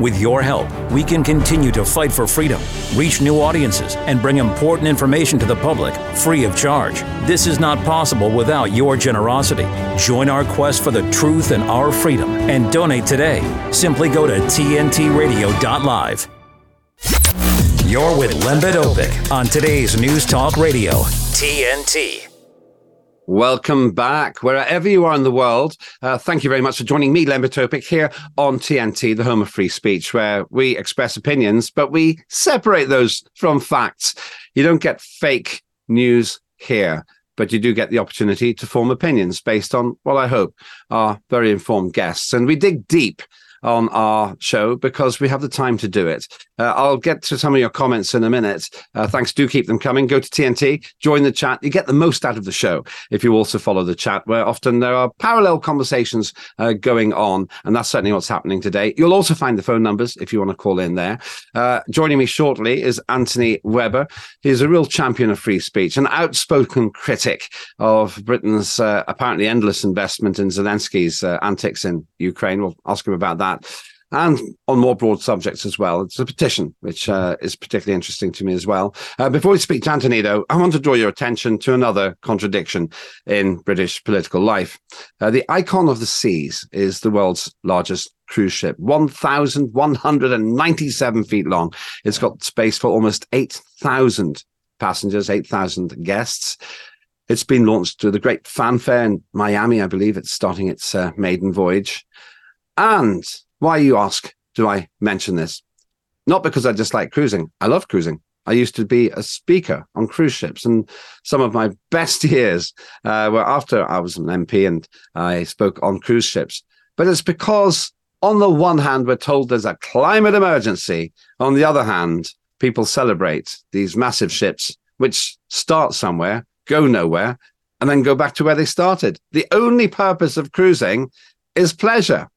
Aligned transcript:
With 0.00 0.20
your 0.20 0.42
help, 0.42 0.70
we 0.92 1.02
can 1.02 1.24
continue 1.24 1.72
to 1.72 1.84
fight 1.84 2.12
for 2.12 2.26
freedom, 2.28 2.60
reach 2.94 3.20
new 3.20 3.40
audiences, 3.40 3.96
and 3.96 4.22
bring 4.22 4.36
important 4.36 4.86
information 4.86 5.40
to 5.40 5.46
the 5.46 5.56
public 5.56 5.92
free 6.16 6.44
of 6.44 6.56
charge. 6.56 7.00
This 7.26 7.48
is 7.48 7.58
not 7.58 7.84
possible 7.84 8.30
without 8.30 8.72
your 8.72 8.96
generosity. 8.96 9.66
Join 9.98 10.28
our 10.28 10.44
quest 10.44 10.84
for 10.84 10.92
the 10.92 11.08
truth 11.10 11.50
and 11.50 11.64
our 11.64 11.90
freedom 11.90 12.30
and 12.48 12.72
donate 12.72 13.06
today. 13.06 13.42
Simply 13.72 14.08
go 14.08 14.26
to 14.26 14.34
tntradio.live. 14.34 16.28
You're 17.84 18.18
with 18.18 18.44
Lembit 18.44 18.74
Öpik 18.74 19.32
on 19.32 19.46
today's 19.46 19.98
News 20.00 20.26
Talk 20.26 20.56
Radio, 20.56 20.92
TNT. 21.32 22.27
Welcome 23.28 23.90
back, 23.90 24.42
wherever 24.42 24.88
you 24.88 25.04
are 25.04 25.14
in 25.14 25.22
the 25.22 25.30
world. 25.30 25.76
Uh, 26.00 26.16
thank 26.16 26.44
you 26.44 26.48
very 26.48 26.62
much 26.62 26.78
for 26.78 26.84
joining 26.84 27.12
me, 27.12 27.26
Lembit 27.26 27.62
Öpik, 27.62 27.86
here 27.86 28.10
on 28.38 28.58
TNT, 28.58 29.14
the 29.14 29.22
home 29.22 29.42
of 29.42 29.50
free 29.50 29.68
speech, 29.68 30.14
where 30.14 30.46
we 30.48 30.78
express 30.78 31.14
opinions, 31.14 31.70
but 31.70 31.92
we 31.92 32.20
separate 32.30 32.88
those 32.88 33.22
from 33.34 33.60
facts. 33.60 34.14
You 34.54 34.62
don't 34.62 34.80
get 34.80 35.02
fake 35.02 35.60
news 35.88 36.40
here, 36.56 37.04
but 37.36 37.52
you 37.52 37.58
do 37.58 37.74
get 37.74 37.90
the 37.90 37.98
opportunity 37.98 38.54
to 38.54 38.66
form 38.66 38.90
opinions 38.90 39.42
based 39.42 39.74
on 39.74 39.98
what 40.04 40.16
I 40.16 40.26
hope 40.26 40.54
are 40.88 41.20
very 41.28 41.50
informed 41.50 41.92
guests. 41.92 42.32
And 42.32 42.46
we 42.46 42.56
dig 42.56 42.88
deep 42.88 43.20
on 43.62 43.88
our 43.90 44.36
show 44.38 44.76
because 44.76 45.20
we 45.20 45.28
have 45.28 45.40
the 45.40 45.48
time 45.48 45.78
to 45.78 45.88
do 45.88 46.06
it. 46.06 46.26
Uh, 46.58 46.72
I'll 46.76 46.96
get 46.96 47.22
to 47.22 47.38
some 47.38 47.54
of 47.54 47.60
your 47.60 47.70
comments 47.70 48.14
in 48.14 48.24
a 48.24 48.30
minute. 48.30 48.68
Uh, 48.94 49.06
thanks. 49.06 49.32
Do 49.32 49.48
keep 49.48 49.66
them 49.66 49.78
coming. 49.78 50.06
Go 50.06 50.20
to 50.20 50.28
TNT, 50.28 50.86
join 51.00 51.22
the 51.22 51.32
chat. 51.32 51.58
You 51.62 51.70
get 51.70 51.86
the 51.86 51.92
most 51.92 52.24
out 52.24 52.36
of 52.36 52.44
the 52.44 52.52
show 52.52 52.84
if 53.10 53.22
you 53.22 53.34
also 53.34 53.58
follow 53.58 53.84
the 53.84 53.94
chat, 53.94 54.26
where 54.26 54.46
often 54.46 54.80
there 54.80 54.94
are 54.94 55.10
parallel 55.18 55.58
conversations 55.58 56.32
uh, 56.58 56.72
going 56.72 57.12
on. 57.12 57.48
And 57.64 57.74
that's 57.74 57.90
certainly 57.90 58.12
what's 58.12 58.28
happening 58.28 58.60
today. 58.60 58.94
You'll 58.96 59.14
also 59.14 59.34
find 59.34 59.56
the 59.56 59.62
phone 59.62 59.82
numbers 59.82 60.16
if 60.16 60.32
you 60.32 60.38
want 60.38 60.50
to 60.50 60.56
call 60.56 60.80
in 60.80 60.94
there. 60.94 61.18
Uh, 61.54 61.80
joining 61.90 62.18
me 62.18 62.26
shortly 62.26 62.82
is 62.82 63.00
Anthony 63.08 63.60
Webber. 63.64 64.06
He's 64.42 64.60
a 64.60 64.68
real 64.68 64.86
champion 64.86 65.30
of 65.30 65.38
free 65.38 65.60
speech, 65.60 65.96
an 65.96 66.06
outspoken 66.08 66.90
critic 66.90 67.50
of 67.78 68.20
Britain's 68.24 68.80
uh, 68.80 69.04
apparently 69.08 69.46
endless 69.46 69.84
investment 69.84 70.38
in 70.38 70.48
Zelensky's 70.48 71.22
uh, 71.22 71.38
antics 71.42 71.84
in 71.84 72.06
Ukraine. 72.18 72.62
We'll 72.62 72.76
ask 72.86 73.06
him 73.06 73.12
about 73.12 73.38
that 73.38 73.47
that 73.48 73.82
and 74.10 74.38
on 74.66 74.78
more 74.78 74.96
broad 74.96 75.20
subjects 75.20 75.66
as 75.66 75.78
well. 75.78 76.00
It's 76.00 76.18
a 76.18 76.24
petition, 76.24 76.74
which 76.80 77.10
uh, 77.10 77.36
is 77.42 77.56
particularly 77.56 77.94
interesting 77.94 78.32
to 78.32 78.44
me 78.44 78.54
as 78.54 78.66
well. 78.66 78.96
Uh, 79.18 79.28
before 79.28 79.52
we 79.52 79.58
speak 79.58 79.82
to 79.82 79.90
Anthony, 79.90 80.22
though, 80.22 80.46
I 80.48 80.56
want 80.56 80.72
to 80.72 80.80
draw 80.80 80.94
your 80.94 81.10
attention 81.10 81.58
to 81.58 81.74
another 81.74 82.16
contradiction 82.22 82.88
in 83.26 83.56
British 83.56 84.02
political 84.02 84.40
life. 84.40 84.78
Uh, 85.20 85.30
the 85.30 85.44
Icon 85.50 85.90
of 85.90 86.00
the 86.00 86.06
Seas 86.06 86.66
is 86.72 87.00
the 87.00 87.10
world's 87.10 87.54
largest 87.64 88.10
cruise 88.28 88.54
ship, 88.54 88.78
1,197 88.78 91.24
feet 91.24 91.46
long. 91.46 91.74
It's 92.04 92.18
got 92.18 92.42
space 92.42 92.78
for 92.78 92.88
almost 92.88 93.26
8,000 93.32 94.42
passengers, 94.80 95.28
8,000 95.28 96.02
guests. 96.02 96.56
It's 97.28 97.44
been 97.44 97.66
launched 97.66 98.04
with 98.04 98.14
a 98.14 98.20
great 98.20 98.46
fanfare 98.46 99.04
in 99.04 99.22
Miami, 99.34 99.82
I 99.82 99.86
believe. 99.86 100.16
It's 100.16 100.30
starting 100.30 100.68
its 100.68 100.94
uh, 100.94 101.10
maiden 101.18 101.52
voyage. 101.52 102.06
And 102.78 103.24
why, 103.58 103.78
you 103.78 103.96
ask, 103.96 104.32
do 104.54 104.68
I 104.68 104.88
mention 105.00 105.34
this? 105.34 105.64
Not 106.28 106.44
because 106.44 106.64
I 106.64 106.70
dislike 106.70 107.10
cruising. 107.10 107.50
I 107.60 107.66
love 107.66 107.88
cruising. 107.88 108.20
I 108.46 108.52
used 108.52 108.76
to 108.76 108.84
be 108.84 109.10
a 109.10 109.22
speaker 109.22 109.84
on 109.96 110.06
cruise 110.06 110.32
ships, 110.32 110.64
and 110.64 110.88
some 111.24 111.40
of 111.40 111.52
my 111.52 111.70
best 111.90 112.22
years 112.22 112.72
uh, 113.04 113.30
were 113.32 113.44
after 113.44 113.84
I 113.90 113.98
was 113.98 114.16
an 114.16 114.26
MP 114.26 114.64
and 114.64 114.88
I 115.16 115.42
spoke 115.42 115.80
on 115.82 115.98
cruise 115.98 116.24
ships. 116.24 116.62
But 116.96 117.08
it's 117.08 117.20
because, 117.20 117.92
on 118.22 118.38
the 118.38 118.48
one 118.48 118.78
hand, 118.78 119.08
we're 119.08 119.16
told 119.16 119.48
there's 119.48 119.64
a 119.64 119.76
climate 119.80 120.34
emergency. 120.34 121.12
On 121.40 121.54
the 121.54 121.64
other 121.64 121.82
hand, 121.82 122.32
people 122.60 122.84
celebrate 122.84 123.58
these 123.72 123.96
massive 123.96 124.30
ships, 124.30 124.76
which 124.98 125.36
start 125.48 125.94
somewhere, 125.94 126.46
go 126.66 126.86
nowhere, 126.86 127.38
and 127.80 127.90
then 127.90 128.04
go 128.04 128.14
back 128.14 128.34
to 128.34 128.44
where 128.44 128.54
they 128.54 128.64
started. 128.64 129.18
The 129.32 129.48
only 129.50 129.88
purpose 129.88 130.36
of 130.36 130.52
cruising 130.52 131.10
is 131.56 131.72
pleasure. 131.72 132.28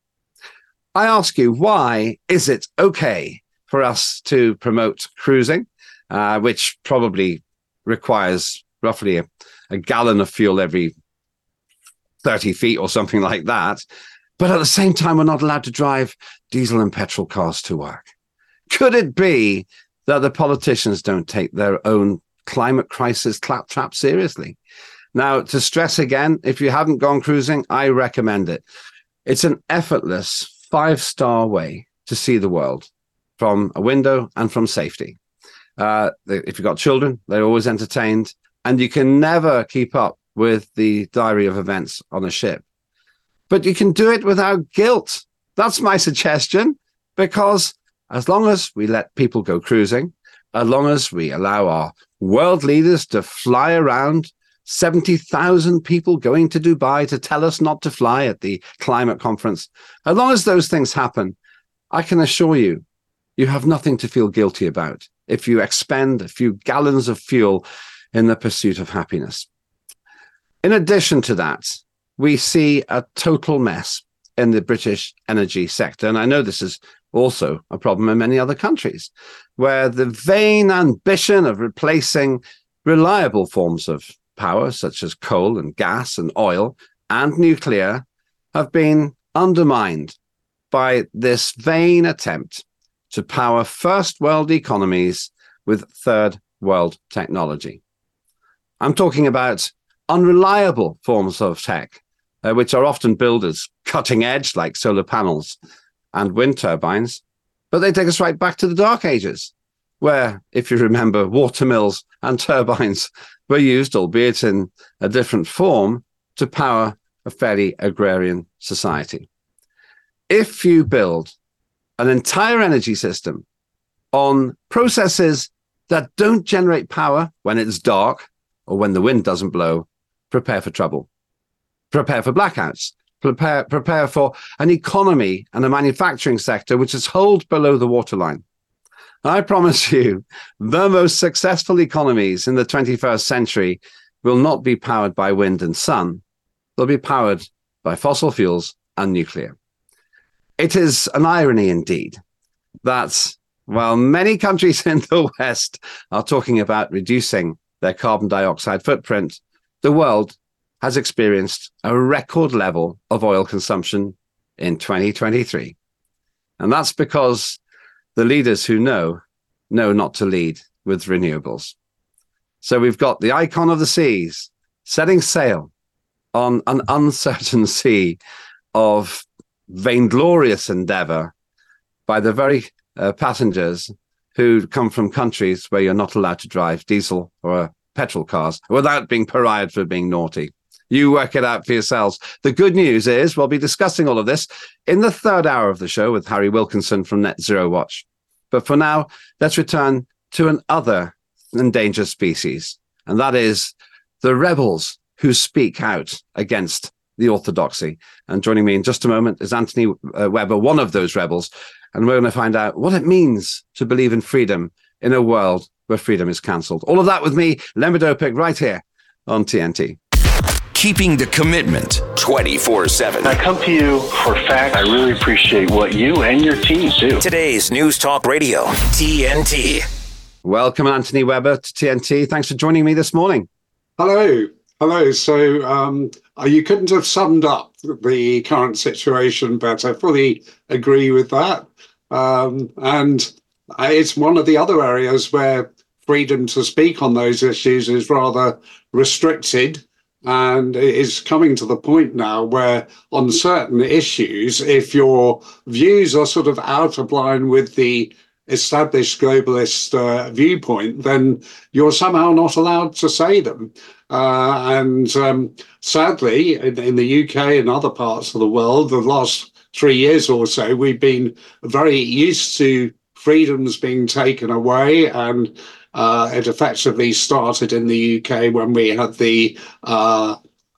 I 0.94 1.06
ask 1.06 1.38
you, 1.38 1.54
why 1.54 2.18
is 2.28 2.50
it 2.50 2.68
okay 2.78 3.42
for 3.68 3.82
us 3.82 4.22
to 4.26 4.56
promote 4.56 5.08
cruising, 5.18 5.68
uh, 6.10 6.40
which 6.40 6.78
probably 6.84 7.44
requires 7.86 8.64
roughly 8.84 9.18
a, 9.18 9.26
a 9.70 9.78
gallon 9.78 10.20
of 10.20 10.30
fuel 10.30 10.60
every 10.60 10.96
30 12.24 12.54
feet 12.54 12.78
or 12.78 12.90
something 12.90 13.22
like 13.22 13.46
that? 13.46 13.80
But 14.38 14.52
at 14.52 14.58
the 14.58 14.66
same 14.66 14.94
time, 14.94 15.18
we're 15.18 15.24
not 15.24 15.42
allowed 15.42 15.64
to 15.66 15.72
drive 15.72 16.16
diesel 16.50 16.82
and 16.82 16.92
petrol 16.92 17.28
cars 17.28 17.62
to 17.64 17.78
work. 17.78 18.06
Could 18.72 18.96
it 18.96 19.16
be 19.16 19.68
that 20.08 20.20
the 20.20 20.32
politicians 20.32 21.02
don't 21.02 21.28
take 21.28 21.52
their 21.52 21.86
own 21.86 22.22
climate 22.46 22.90
crisis 22.90 23.40
claptrap 23.40 23.94
seriously? 23.94 24.58
Now, 25.14 25.42
to 25.42 25.62
stress 25.62 26.00
again, 26.00 26.40
if 26.44 26.60
you 26.60 26.72
haven't 26.72 26.98
gone 26.98 27.22
cruising, 27.22 27.66
I 27.70 27.90
recommend 27.90 28.50
it. 28.50 28.64
It's 29.26 29.44
an 29.44 29.62
effortless, 29.70 30.61
five 30.72 31.02
star 31.02 31.48
way 31.48 31.86
to 32.08 32.16
see 32.16 32.38
the 32.38 32.50
world 32.50 32.90
from 33.38 33.72
a 33.76 33.82
window 33.82 34.30
and 34.36 34.52
from 34.52 34.66
safety. 34.66 35.18
Uh, 35.78 36.12
if 36.28 36.58
you've 36.58 36.64
got 36.64 36.78
children, 36.78 37.20
they're 37.28 37.44
always 37.44 37.68
entertained, 37.68 38.34
and 38.66 38.80
you 38.80 38.90
can 38.90 39.20
never 39.20 39.64
keep 39.66 39.96
up 39.96 40.18
with 40.36 40.70
the 40.76 41.08
diary 41.08 41.46
of 41.46 41.58
events 41.58 42.02
on 42.12 42.24
a 42.24 42.32
ship. 42.32 42.64
But 43.50 43.66
you 43.66 43.76
can 43.76 43.92
do 43.92 44.12
it 44.12 44.24
without 44.24 44.72
guilt. 44.72 45.26
That's 45.56 45.82
my 45.82 45.98
suggestion, 45.98 46.78
because 47.18 47.74
as 48.10 48.30
long 48.30 48.48
as 48.48 48.72
we 48.76 48.88
let 48.88 49.14
people 49.16 49.42
go 49.42 49.60
cruising, 49.60 50.14
as 50.54 50.68
long 50.68 50.88
as 50.88 51.12
we 51.12 51.32
allow 51.32 51.68
our 51.68 51.94
world 52.20 52.64
leaders 52.64 53.06
to 53.08 53.24
fly 53.24 53.74
around 53.74 54.32
70,000 54.72 55.82
people 55.82 56.16
going 56.16 56.48
to 56.48 56.60
Dubai 56.60 57.06
to 57.10 57.20
tell 57.20 57.44
us 57.44 57.60
not 57.60 57.82
to 57.82 57.92
fly 57.92 58.26
at 58.26 58.40
the 58.40 58.64
climate 58.80 59.20
conference. 59.20 59.70
As 60.06 60.16
long 60.16 60.32
as 60.32 60.46
those 60.46 60.70
things 60.70 60.94
happen, 60.94 61.36
I 61.92 62.02
can 62.02 62.22
assure 62.22 62.56
you, 62.56 62.86
you 63.36 63.48
have 63.48 63.66
nothing 63.66 63.98
to 63.98 64.08
feel 64.08 64.30
guilty 64.30 64.68
about 64.68 65.10
if 65.28 65.46
you 65.46 65.60
expend 65.60 66.22
a 66.22 66.30
few 66.30 66.54
gallons 66.54 67.10
of 67.10 67.20
fuel 67.20 67.66
in 68.14 68.28
the 68.28 68.36
pursuit 68.36 68.80
of 68.80 68.90
happiness. 68.90 69.46
In 70.64 70.72
addition 70.72 71.22
to 71.24 71.36
that, 71.36 71.68
we 72.18 72.38
see 72.38 72.84
a 72.88 73.04
total 73.16 73.60
mess 73.60 74.04
in 74.38 74.52
the 74.52 74.62
British 74.62 75.14
energy 75.28 75.68
sector. 75.68 76.08
And 76.08 76.18
I 76.18 76.26
know 76.26 76.42
this 76.42 76.62
is 76.62 76.80
also 77.12 77.60
a 77.72 77.78
problem 77.78 78.08
in 78.08 78.18
many 78.18 78.40
other 78.40 78.56
countries, 78.56 79.12
where 79.58 79.90
the 79.90 80.06
vain 80.06 80.72
ambition 80.72 81.46
of 81.46 81.60
replacing 81.60 82.42
reliable 82.86 83.48
forms 83.48 83.90
of 83.90 84.10
power, 84.36 84.72
such 84.72 85.04
as 85.04 85.16
coal 85.16 85.58
and 85.58 85.76
gas 85.76 86.18
and 86.18 86.32
oil 86.38 86.76
and 87.10 87.38
nuclear, 87.38 88.06
have 88.54 88.72
been 88.72 89.16
undermined 89.36 90.18
by 90.72 91.06
this 91.14 91.52
vain 91.54 92.06
attempt 92.06 92.66
to 93.12 93.24
power 93.24 93.64
first 93.64 94.22
world 94.22 94.52
economies 94.52 95.32
with 95.66 95.90
third 95.92 96.40
world 96.60 96.98
technology. 97.10 97.82
I'm 98.80 98.94
talking 98.94 99.28
about 99.28 99.72
unreliable 100.10 100.98
forms 101.04 101.42
of 101.42 101.62
tech, 101.62 102.02
uh, 102.44 102.54
which 102.54 102.74
are 102.74 102.86
often 102.86 103.16
billed 103.16 103.46
as 103.46 103.68
cutting 103.86 104.24
edge, 104.24 104.56
like 104.56 104.76
solar 104.76 105.04
panels 105.04 105.58
and 106.14 106.32
wind 106.34 106.58
turbines, 106.58 107.22
but 107.70 107.80
they 107.80 107.92
take 107.92 108.08
us 108.08 108.20
right 108.20 108.38
back 108.38 108.58
to 108.58 108.68
the 108.68 108.76
dark 108.76 109.06
ages, 109.06 109.54
where, 110.00 110.42
if 110.52 110.72
you 110.72 110.78
remember, 110.78 111.28
water 111.28 111.66
mills 111.66 112.04
and 112.24 112.40
turbines 112.40 113.10
were 113.52 113.58
used, 113.58 113.96
albeit 113.96 114.44
in 114.44 114.72
a 115.02 115.10
different 115.10 115.46
form, 115.46 116.04
to 116.38 116.48
power 116.48 116.98
a 117.26 117.30
fairly 117.30 117.76
agrarian 117.78 118.48
society. 118.58 119.30
If 120.30 120.66
you 120.66 120.86
build 120.86 121.32
an 122.00 122.10
entire 122.10 122.62
energy 122.62 122.96
system 122.96 123.46
on 124.12 124.58
processes 124.70 125.52
that 125.90 126.10
don't 126.16 126.46
generate 126.46 126.90
power 126.90 127.32
when 127.44 127.58
it's 127.58 127.78
dark 127.78 128.28
or 128.66 128.78
when 128.78 128.94
the 128.94 129.02
wind 129.02 129.24
doesn't 129.24 129.50
blow, 129.50 129.88
prepare 130.30 130.62
for 130.62 130.72
trouble. 130.72 131.10
Prepare 131.92 132.24
for 132.24 132.32
blackouts. 132.32 132.94
Prepare, 133.22 133.66
prepare 133.66 134.08
for 134.08 134.34
an 134.58 134.72
economy 134.72 135.46
and 135.54 135.64
a 135.64 135.70
manufacturing 135.70 136.40
sector 136.40 136.78
which 136.78 136.96
is 136.96 137.06
holed 137.06 137.48
below 137.50 137.78
the 137.78 137.88
waterline. 137.88 138.44
I 139.24 139.42
promise 139.42 139.92
you, 139.92 140.26
the 140.60 140.90
most 140.90 141.20
successful 141.20 141.80
economies 141.80 142.48
in 142.48 142.56
the 142.56 142.66
21st 142.66 143.22
century 143.22 143.80
will 144.24 144.38
not 144.38 144.64
be 144.64 144.76
powered 144.76 145.14
by 145.14 145.32
wind 145.32 145.62
and 145.62 145.76
sun. 145.76 146.24
They'll 146.76 146.88
be 146.88 146.98
powered 146.98 147.44
by 147.84 147.96
fossil 147.96 148.32
fuels 148.32 148.76
and 148.98 149.14
nuclear. 149.14 149.58
It 150.58 150.76
is 150.76 151.10
an 151.14 151.26
irony 151.26 151.70
indeed 151.70 152.18
that 152.84 153.36
while 153.66 153.96
many 153.96 154.38
countries 154.38 154.86
in 154.86 155.00
the 155.00 155.30
West 155.40 155.84
are 156.12 156.24
talking 156.24 156.60
about 156.60 156.92
reducing 156.92 157.58
their 157.82 157.94
carbon 157.94 158.28
dioxide 158.28 158.84
footprint, 158.84 159.40
the 159.82 159.92
world 159.92 160.36
has 160.82 160.98
experienced 160.98 161.72
a 161.84 161.98
record 161.98 162.54
level 162.54 163.00
of 163.12 163.24
oil 163.24 163.46
consumption 163.46 164.18
in 164.58 164.78
2023. 164.78 165.76
And 166.60 166.72
that's 166.72 166.94
because 166.94 167.60
the 168.16 168.26
leaders 168.26 168.66
who 168.66 168.80
know, 168.80 169.22
know 169.70 169.94
not 169.94 170.14
to 170.16 170.26
lead 170.26 170.60
with 170.86 171.06
renewables. 171.06 171.76
So 172.60 172.80
we've 172.80 172.98
got 172.98 173.20
the 173.22 173.32
icon 173.32 173.70
of 173.70 173.80
the 173.80 173.86
seas 173.86 174.52
setting 174.84 175.22
sail 175.22 175.72
on 176.34 176.62
an 176.68 176.82
uncertain 176.88 177.68
sea 177.80 178.18
of 178.74 179.24
vainglorious 179.70 180.70
endeavor 180.70 181.34
by 182.06 182.20
the 182.20 182.34
very 182.34 182.66
uh, 182.98 183.14
passengers 183.14 183.90
who 184.36 184.66
come 184.68 184.90
from 184.90 185.12
countries 185.12 185.66
where 185.70 185.82
you're 185.82 185.94
not 185.94 186.16
allowed 186.16 186.40
to 186.40 186.48
drive 186.48 186.86
diesel 186.86 187.32
or 187.44 187.72
petrol 187.96 188.24
cars 188.24 188.60
without 188.70 189.10
being 189.10 189.26
pariahed 189.26 189.72
for 189.72 189.84
being 189.86 190.10
naughty. 190.10 190.52
You 190.92 191.10
work 191.14 191.38
it 191.38 191.46
out 191.46 191.66
for 191.66 191.72
yourselves. 191.72 192.20
The 192.44 192.52
good 192.52 192.76
news 192.76 193.08
is 193.08 193.38
we'll 193.38 193.48
be 193.48 193.58
discussing 193.58 194.10
all 194.10 194.20
of 194.20 194.26
this 194.26 194.46
in 194.86 195.00
the 195.00 195.10
third 195.10 195.48
hour 195.48 195.70
of 195.70 195.80
the 195.80 195.88
show 195.88 196.12
with 196.12 196.28
Harry 196.28 196.50
Wilkinson 196.50 197.06
from 197.06 197.22
Net 197.22 197.40
Zero 197.40 197.70
Watch. 197.70 198.06
But 198.50 198.68
for 198.68 198.76
now, 198.76 199.08
let's 199.40 199.58
return 199.58 200.06
to 200.32 200.50
an 200.50 200.60
other 200.68 201.16
endangered 201.54 202.10
species, 202.10 202.78
and 203.08 203.18
that 203.22 203.36
is 203.36 203.74
the 204.22 204.36
rebels 204.36 205.00
who 205.20 205.34
speak 205.34 205.82
out 205.82 206.22
against 206.36 206.92
the 207.18 207.30
orthodoxy. 207.30 207.98
And 208.28 208.44
joining 208.44 208.66
me 208.66 208.76
in 208.76 208.84
just 208.84 209.06
a 209.06 209.08
moment 209.08 209.42
is 209.42 209.54
Anthony 209.54 209.94
uh, 210.14 210.30
Webber, 210.30 210.58
one 210.58 210.80
of 210.80 210.92
those 210.92 211.16
rebels. 211.16 211.50
And 211.94 212.06
we're 212.06 212.20
going 212.20 212.24
to 212.26 212.32
find 212.32 212.56
out 212.56 212.78
what 212.78 212.94
it 212.94 213.06
means 213.06 213.64
to 213.76 213.86
believe 213.86 214.12
in 214.12 214.22
freedom 214.22 214.72
in 215.02 215.14
a 215.14 215.22
world 215.22 215.70
where 215.88 215.98
freedom 215.98 216.28
is 216.28 216.42
cancelled. 216.42 216.84
All 216.86 217.00
of 217.00 217.06
that 217.06 217.22
with 217.22 217.34
me, 217.34 217.60
Lembit 217.78 218.02
Öpik, 218.02 218.36
right 218.36 218.58
here 218.58 218.84
on 219.28 219.46
TNT. 219.46 219.98
Keeping 220.82 221.16
the 221.16 221.28
commitment 221.28 222.02
24 222.16 222.88
7. 222.88 223.28
I 223.28 223.36
come 223.36 223.62
to 223.66 223.72
you 223.72 224.00
for 224.00 224.34
facts. 224.34 224.76
I 224.76 224.82
really 224.82 225.12
appreciate 225.12 225.70
what 225.70 225.94
you 225.94 226.24
and 226.24 226.44
your 226.44 226.60
team 226.60 226.92
do. 227.00 227.22
Today's 227.22 227.70
News 227.70 228.00
Talk 228.00 228.26
Radio, 228.26 228.64
TNT. 228.66 229.84
Welcome, 230.42 230.88
Anthony 230.88 231.24
Webber 231.24 231.58
to 231.58 231.72
TNT. 231.72 232.28
Thanks 232.28 232.48
for 232.48 232.56
joining 232.56 232.84
me 232.84 232.96
this 232.96 233.14
morning. 233.14 233.48
Hello. 234.00 234.48
Hello. 234.80 235.12
So 235.12 235.64
um, 235.68 236.10
uh, 236.36 236.46
you 236.46 236.64
couldn't 236.64 236.90
have 236.90 237.06
summed 237.06 237.46
up 237.46 237.76
the 237.84 238.42
current 238.42 238.76
situation 238.76 239.60
better. 239.60 239.92
I 239.92 239.94
fully 239.94 240.42
agree 240.70 241.12
with 241.12 241.30
that. 241.30 241.68
Um, 242.10 242.74
and 242.78 243.32
it's 243.78 244.18
one 244.18 244.36
of 244.36 244.48
the 244.48 244.58
other 244.58 244.84
areas 244.84 245.32
where 245.32 245.72
freedom 246.08 246.48
to 246.48 246.64
speak 246.64 247.04
on 247.04 247.14
those 247.14 247.44
issues 247.44 247.88
is 247.88 248.10
rather 248.10 248.60
restricted. 248.94 249.86
And 250.24 250.76
it 250.76 250.96
is 250.96 251.20
coming 251.20 251.56
to 251.56 251.66
the 251.66 251.78
point 251.78 252.14
now 252.14 252.44
where, 252.44 252.88
on 253.12 253.32
certain 253.32 253.82
issues, 253.82 254.62
if 254.62 254.94
your 254.94 255.42
views 255.66 256.16
are 256.16 256.28
sort 256.28 256.48
of 256.48 256.60
out 256.60 256.98
of 256.98 257.12
line 257.12 257.48
with 257.48 257.76
the 257.76 258.14
established 258.48 259.20
globalist 259.20 259.94
uh, 259.98 260.30
viewpoint, 260.32 261.04
then 261.04 261.42
you're 261.72 261.92
somehow 261.92 262.32
not 262.32 262.56
allowed 262.56 262.94
to 262.96 263.10
say 263.10 263.42
them. 263.42 263.74
Uh, 264.10 264.78
and 264.80 265.16
um, 265.16 265.56
sadly, 265.80 266.56
in, 266.56 266.78
in, 266.78 266.96
the 266.98 267.24
UK 267.24 267.36
and 267.54 267.70
other 267.70 267.90
parts 267.90 268.36
of 268.36 268.40
the 268.40 268.48
world, 268.48 268.90
the 268.90 268.98
last 268.98 269.58
three 269.74 269.96
years 269.96 270.30
or 270.30 270.46
so, 270.46 270.76
we've 270.76 271.00
been 271.00 271.36
very 271.64 271.98
used 271.98 272.58
to 272.58 272.94
freedoms 273.16 273.78
being 273.78 274.06
taken 274.06 274.50
away. 274.50 275.10
And 275.10 275.58
uh, 275.94 276.30
it 276.34 276.48
effectively 276.48 277.12
started 277.12 277.74
in 277.74 277.88
the 277.88 278.24
UK 278.24 278.54
when 278.54 278.74
we 278.74 278.90
had 278.90 279.14
the 279.16 279.58
uh, 279.84 280.36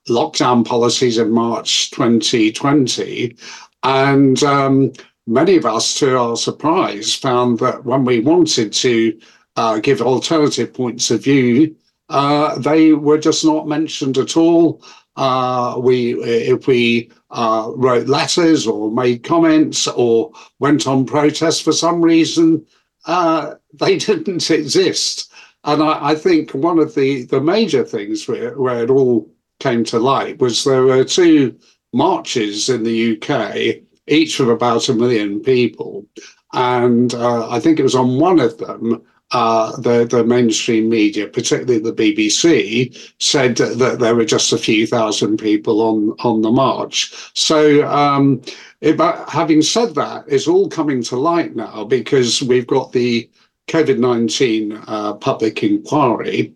lockdown 0.08 0.66
policies 0.66 1.18
in 1.18 1.30
March 1.30 1.90
2020. 1.90 3.36
And 3.84 4.42
um, 4.42 4.92
many 5.26 5.56
of 5.56 5.66
us, 5.66 5.94
to 5.98 6.18
our 6.18 6.36
surprise, 6.36 7.14
found 7.14 7.60
that 7.60 7.84
when 7.84 8.04
we 8.04 8.20
wanted 8.20 8.72
to 8.72 9.18
uh, 9.56 9.78
give 9.78 10.02
alternative 10.02 10.74
points 10.74 11.10
of 11.10 11.22
view, 11.22 11.76
uh, 12.08 12.58
they 12.58 12.92
were 12.92 13.18
just 13.18 13.44
not 13.44 13.68
mentioned 13.68 14.18
at 14.18 14.36
all. 14.36 14.82
Uh, 15.16 15.76
we, 15.78 16.14
if 16.24 16.66
we 16.66 17.10
wrote 17.30 18.08
letters 18.08 18.66
or 18.66 18.90
made 18.90 19.22
comments 19.22 19.86
or 19.86 20.32
went 20.58 20.88
on 20.88 21.06
protests 21.06 21.60
for 21.60 21.72
some 21.72 22.02
reason, 22.02 22.66
uh, 23.06 23.54
they 23.78 23.98
didn't 23.98 24.50
exist. 24.50 25.32
And 25.64 25.82
I, 25.82 26.10
I, 26.10 26.14
think 26.14 26.50
one 26.50 26.78
of 26.78 26.94
the, 26.94 27.24
the 27.24 27.40
major 27.40 27.84
things 27.84 28.28
where, 28.28 28.58
where 28.58 28.84
it 28.84 28.90
all 28.90 29.30
came 29.60 29.82
to 29.84 29.98
light 29.98 30.38
was 30.38 30.62
there 30.62 30.82
were 30.82 31.04
two 31.04 31.58
marches 31.92 32.68
in 32.68 32.82
the 32.82 33.16
UK, 33.16 33.82
each 34.06 34.40
of 34.40 34.48
about 34.48 34.88
a 34.88 34.94
million 34.94 35.40
people. 35.40 36.06
And 36.52 37.14
uh, 37.14 37.48
I 37.48 37.60
think 37.60 37.78
it 37.78 37.82
was 37.82 37.94
on 37.94 38.18
one 38.18 38.40
of 38.40 38.58
them 38.58 39.02
uh, 39.32 39.74
the, 39.80 40.04
the 40.04 40.22
mainstream 40.22 40.88
media, 40.88 41.26
particularly 41.26 41.80
the 41.80 41.92
BBC, 41.92 42.96
said 43.18 43.56
that 43.56 43.98
there 43.98 44.14
were 44.14 44.24
just 44.24 44.52
a 44.52 44.58
few 44.58 44.86
thousand 44.86 45.38
people 45.38 45.80
on, 45.80 46.14
on 46.20 46.42
the 46.42 46.50
march. 46.50 47.12
So, 47.34 47.86
um, 47.88 48.42
it, 48.80 49.00
having 49.28 49.62
said 49.62 49.94
that, 49.96 50.24
it's 50.28 50.46
all 50.46 50.68
coming 50.68 51.02
to 51.04 51.16
light 51.16 51.56
now 51.56 51.84
because 51.84 52.42
we've 52.42 52.66
got 52.66 52.92
the 52.92 53.28
COVID 53.68 53.98
19 53.98 54.82
uh, 54.86 55.14
public 55.14 55.62
inquiry, 55.62 56.52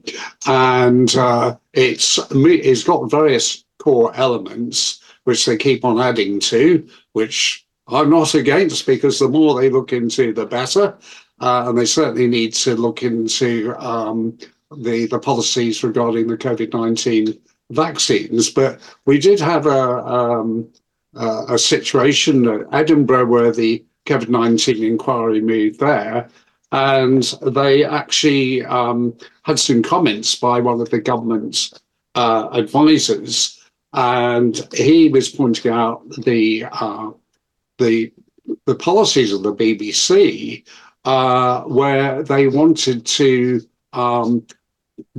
and 0.47 1.15
uh, 1.17 1.57
it's, 1.73 2.19
it's 2.31 2.85
got 2.85 3.11
various 3.11 3.65
core 3.79 4.13
elements 4.15 5.01
which 5.25 5.45
they 5.45 5.57
keep 5.57 5.85
on 5.85 6.01
adding 6.01 6.41
to, 6.41 6.89
which 7.13 7.67
I'm 7.87 8.11
not 8.11 8.35
against 8.35 8.87
because 8.87 9.19
the 9.19 9.29
more 9.29 9.61
they 9.61 9.71
look 9.71 9.93
into, 9.93 10.33
the 10.33 10.47
better. 10.47 10.97
Uh, 11.41 11.67
and 11.69 11.79
they 11.79 11.85
certainly 11.85 12.27
need 12.27 12.53
to 12.53 12.75
look 12.75 13.03
into 13.03 13.75
um, 13.79 14.37
the 14.77 15.07
the 15.07 15.19
policies 15.19 15.85
regarding 15.85 16.27
the 16.27 16.37
COVID 16.37 16.73
nineteen 16.73 17.39
vaccines. 17.71 18.51
But 18.51 18.81
we 19.05 19.19
did 19.19 19.39
have 19.39 19.67
a 19.67 20.05
um, 20.05 20.69
a 21.15 21.59
situation 21.59 22.49
at 22.49 22.67
Edinburgh 22.73 23.27
where 23.27 23.53
the 23.53 23.85
COVID 24.07 24.29
nineteen 24.29 24.83
inquiry 24.83 25.41
moved 25.41 25.79
there, 25.79 26.29
and 26.73 27.23
they 27.43 27.85
actually 27.85 28.65
um, 28.65 29.17
had 29.43 29.59
some 29.59 29.83
comments 29.83 30.35
by 30.35 30.61
one 30.61 30.81
of 30.81 30.91
the 30.91 31.01
government's 31.01 31.73
uh, 32.15 32.49
advisors, 32.53 33.61
and 33.93 34.69
he 34.75 35.09
was 35.09 35.29
pointing 35.29 35.73
out 35.73 36.09
the 36.11 36.65
uh, 36.71 37.11
the 37.79 38.13
the 38.67 38.75
policies 38.75 39.33
of 39.33 39.43
the 39.43 39.55
BBC 39.55 40.65
uh, 41.05 41.63
where 41.63 42.23
they 42.23 42.49
wanted 42.49 43.07
to 43.07 43.61
um, 43.93 44.47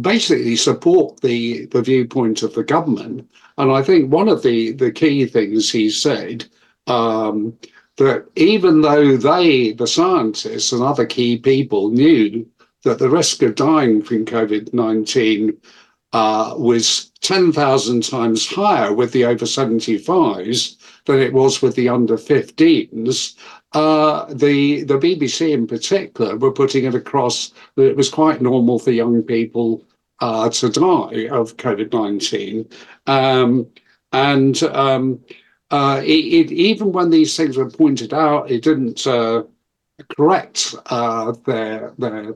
basically 0.02 0.56
support 0.56 1.20
the, 1.22 1.66
the 1.68 1.82
viewpoint 1.82 2.44
of 2.44 2.54
the 2.54 2.64
government. 2.64 3.30
And 3.58 3.72
I 3.72 3.82
think 3.82 4.12
one 4.12 4.30
of 4.30 4.44
the, 4.44 4.74
the 4.74 4.92
key 4.92 5.26
things 5.26 5.72
he 5.72 5.90
said 5.90 6.46
um, 6.88 7.58
that 8.00 8.26
even 8.36 8.82
though 8.82 9.16
they, 9.16 9.74
the 9.74 9.88
scientists 9.88 10.72
and 10.72 10.82
other 10.82 11.06
key 11.06 11.38
people, 11.38 11.90
knew 11.92 12.46
that 12.84 12.98
the 12.98 13.10
risk 13.10 13.42
of 13.44 13.56
dying 13.56 14.02
from 14.02 14.26
COVID 14.26 14.74
19 14.74 15.56
uh, 16.14 16.56
was 16.58 17.12
10,000 17.22 18.04
times 18.04 18.48
higher 18.48 18.94
with 18.94 19.12
the 19.12 19.26
over 19.26 19.46
75s 19.46 20.78
than 21.06 21.20
it 21.20 21.34
was 21.34 21.62
with 21.62 21.76
the 21.76 21.90
under 21.90 22.18
15s, 22.18 23.36
uh, 23.74 24.26
the 24.34 24.84
the 24.84 24.98
BBC 24.98 25.52
in 25.52 25.68
particular 25.68 26.36
were 26.38 26.52
putting 26.52 26.86
it 26.86 26.96
across 26.96 27.52
that 27.76 27.88
it 27.88 27.96
was 27.96 28.10
quite 28.10 28.42
normal 28.42 28.80
for 28.80 28.92
young 28.92 29.22
people 29.22 29.84
uh, 30.22 30.50
to 30.50 30.70
die 30.70 31.28
of 31.30 31.56
COVID 31.58 31.94
nineteen, 31.94 32.68
um, 33.06 33.68
and 34.12 34.64
um, 34.64 35.20
uh, 35.72 36.02
it, 36.04 36.08
it, 36.08 36.52
even 36.52 36.92
when 36.92 37.10
these 37.10 37.36
things 37.38 37.58
were 37.58 37.70
pointed 37.70 38.14
out, 38.14 38.50
it 38.50 38.64
didn't 38.64 39.06
uh, 39.06 39.44
correct 40.16 40.76
uh, 40.88 41.34
their 41.46 41.94
their 41.98 42.36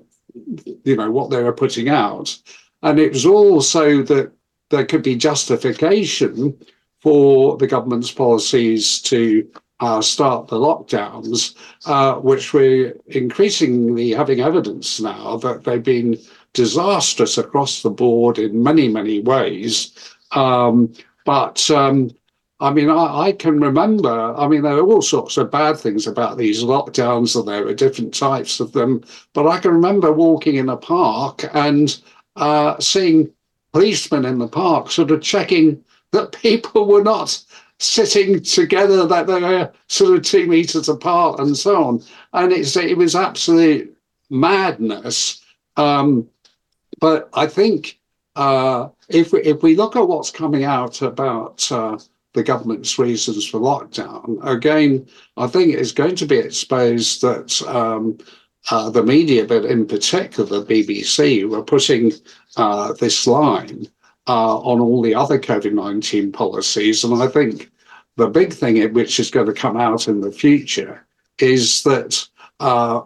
you 0.84 0.96
know 0.96 1.12
what 1.12 1.30
they 1.30 1.42
were 1.42 1.54
putting 1.54 1.90
out, 1.90 2.38
and 2.84 3.00
it 3.00 3.13
was 3.13 3.25
also 3.25 4.04
that 4.04 4.32
there 4.70 4.86
could 4.86 5.04
be 5.04 5.16
justification 5.16 6.58
for 7.02 7.58
the 7.58 7.68
government's 7.68 8.12
policies 8.12 9.02
to 9.02 9.48
uh, 9.80 10.02
start 10.02 10.48
the 10.48 10.56
lockdowns, 10.56 11.56
uh, 11.86 12.16
which 12.16 12.54
we're 12.54 12.96
increasingly 13.08 14.12
having 14.12 14.40
evidence 14.40 15.02
now 15.02 15.36
that 15.38 15.63
they've 15.63 15.84
been 15.84 16.18
disastrous 16.54 17.38
across 17.38 17.82
the 17.82 17.90
board 17.90 18.40
in 18.40 18.63
many, 18.63 18.88
many 18.88 19.20
ways. 19.20 19.92
Um, 20.32 20.94
but 21.25 21.70
um, 21.70 22.12
I 22.63 22.72
mean, 22.72 22.89
I, 22.89 23.25
I, 23.27 23.32
can 23.34 23.60
remember, 23.60 24.34
I 24.38 24.48
mean, 24.48 24.62
there 24.62 24.77
are 24.77 24.88
all 24.88 25.01
sorts 25.01 25.36
of 25.36 25.51
bad 25.51 25.77
things 25.77 26.08
about 26.08 26.38
these 26.38 26.63
lockdowns, 26.63 27.36
and 27.36 27.46
there 27.46 27.67
are 27.67 27.74
different 27.74 28.13
types 28.13 28.62
of 28.62 28.72
them. 28.72 29.03
But 29.34 29.48
I 29.48 29.60
can 29.60 29.72
remember 29.72 30.13
walking 30.13 30.55
in 30.55 30.70
a 30.70 30.77
park 30.77 31.43
and 31.53 32.00
uh, 32.38 32.79
seeing 32.79 33.29
policemen 33.74 34.24
in 34.24 34.39
the 34.39 34.48
park 34.48 34.91
sort 34.91 35.12
of 35.12 35.22
checking 35.22 35.84
that 36.13 36.32
people 36.32 36.88
were 36.88 37.03
not 37.03 37.43
sitting 37.79 38.41
together, 38.41 39.05
that 39.08 39.27
they 39.27 39.41
were 39.41 39.70
sort 39.89 40.15
of 40.15 40.24
two 40.24 40.48
meters 40.48 40.88
apart, 40.88 41.41
and 41.41 41.58
so 41.58 41.84
on. 41.84 42.03
And 42.32 42.53
it's 42.53 42.77
it 42.77 42.98
was 42.98 43.13
absolute 43.13 43.93
madness. 44.29 45.41
Um, 45.75 46.29
but 47.01 47.29
I 47.34 47.46
think 47.46 48.00
uh, 48.38 48.88
if 49.10 49.34
we, 49.34 49.41
if 49.41 49.62
we 49.63 49.75
look 49.75 49.98
at 49.98 50.08
what's 50.08 50.32
coming 50.32 50.63
out 50.63 51.01
about 51.01 51.70
uh, 51.70 51.98
the 52.34 52.44
government's 52.44 52.98
reasons 52.98 53.48
for 53.48 53.60
lockdown, 53.60 54.40
again, 54.44 55.08
I 55.38 55.48
think 55.48 55.74
it's 55.74 55.92
going 55.92 56.16
to 56.16 56.25
be 56.25 56.38
exposed 56.38 57.22
that 57.22 57.62
um, 57.68 58.18
uh, 58.72 58.90
the 58.90 59.04
media, 59.04 59.46
but 59.46 59.66
in 59.66 59.86
particular 59.86 60.62
the 60.62 60.66
BBC, 60.66 61.48
were 61.48 61.63
putting 61.63 62.13
uh, 62.58 62.94
this 62.94 63.28
line 63.28 63.88
uh, 64.28 64.58
on 64.58 64.80
all 64.80 65.02
the 65.02 65.16
other 65.16 65.38
COVID 65.38 65.74
19 65.74 66.32
policies. 66.32 67.04
And 67.04 67.22
I 67.22 67.28
think 67.28 67.72
the 68.16 68.28
big 68.28 68.54
thing 68.54 68.94
which 68.94 69.20
is 69.20 69.30
going 69.30 69.48
to 69.48 69.54
come 69.54 69.78
out 69.78 70.08
in 70.08 70.22
the 70.22 70.32
future 70.32 71.06
is 71.40 71.84
that 71.84 72.25
uh, 72.60 73.02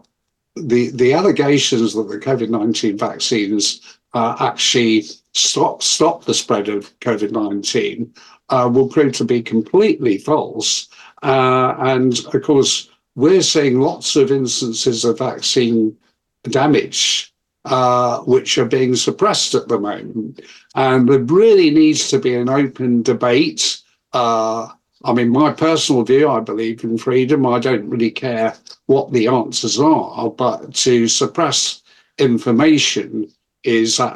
the, 0.56 0.92
the 0.92 1.14
allegations 1.14 1.94
that 1.94 2.10
the 2.10 2.20
COVID 2.20 2.50
19 2.50 2.98
vaccines 2.98 4.00
uh, 4.14 4.36
actually 4.40 5.06
stop, 5.34 5.82
stop 5.82 6.26
the 6.26 6.34
spread 6.34 6.70
of 6.70 6.98
COVID 7.00 7.32
19 7.32 8.14
uh, 8.50 8.70
will 8.72 8.88
prove 8.88 9.14
to 9.14 9.26
be 9.26 9.42
completely 9.42 10.18
false. 10.18 10.88
and 11.24 12.20
of 12.34 12.42
course, 12.44 12.90
we're 13.16 13.42
seeing 13.42 13.80
lots 13.80 14.16
of 14.16 14.32
instances 14.32 15.04
of 15.04 15.18
vaccine 15.18 15.98
damage 16.44 17.34
uh, 17.70 18.20
which 18.22 18.58
are 18.58 18.66
being 18.66 18.96
suppressed 18.96 19.54
at 19.54 19.68
the 19.68 19.80
moment. 19.80 20.42
And 20.76 21.10
there 21.10 21.20
really 21.20 21.70
needs 21.70 22.10
to 22.10 22.20
be 22.20 22.34
an 22.36 22.48
open 22.48 23.02
debate. 23.02 23.82
Uh, 24.14 24.70
I 25.04 25.14
mean, 25.14 25.30
my 25.30 25.52
personal 25.52 26.04
view, 26.04 26.30
I 26.30 26.40
believe 26.40 26.84
in 26.84 26.98
freedom. 26.98 27.46
I 27.46 27.60
don't 27.60 27.90
really 27.90 28.12
care 28.12 28.56
what 28.86 29.12
the 29.12 29.28
answers 29.28 29.80
are, 29.80 30.30
but 30.30 30.74
to 30.76 31.08
suppress 31.08 31.82
information 32.18 33.32
is 33.64 34.00
an 34.00 34.14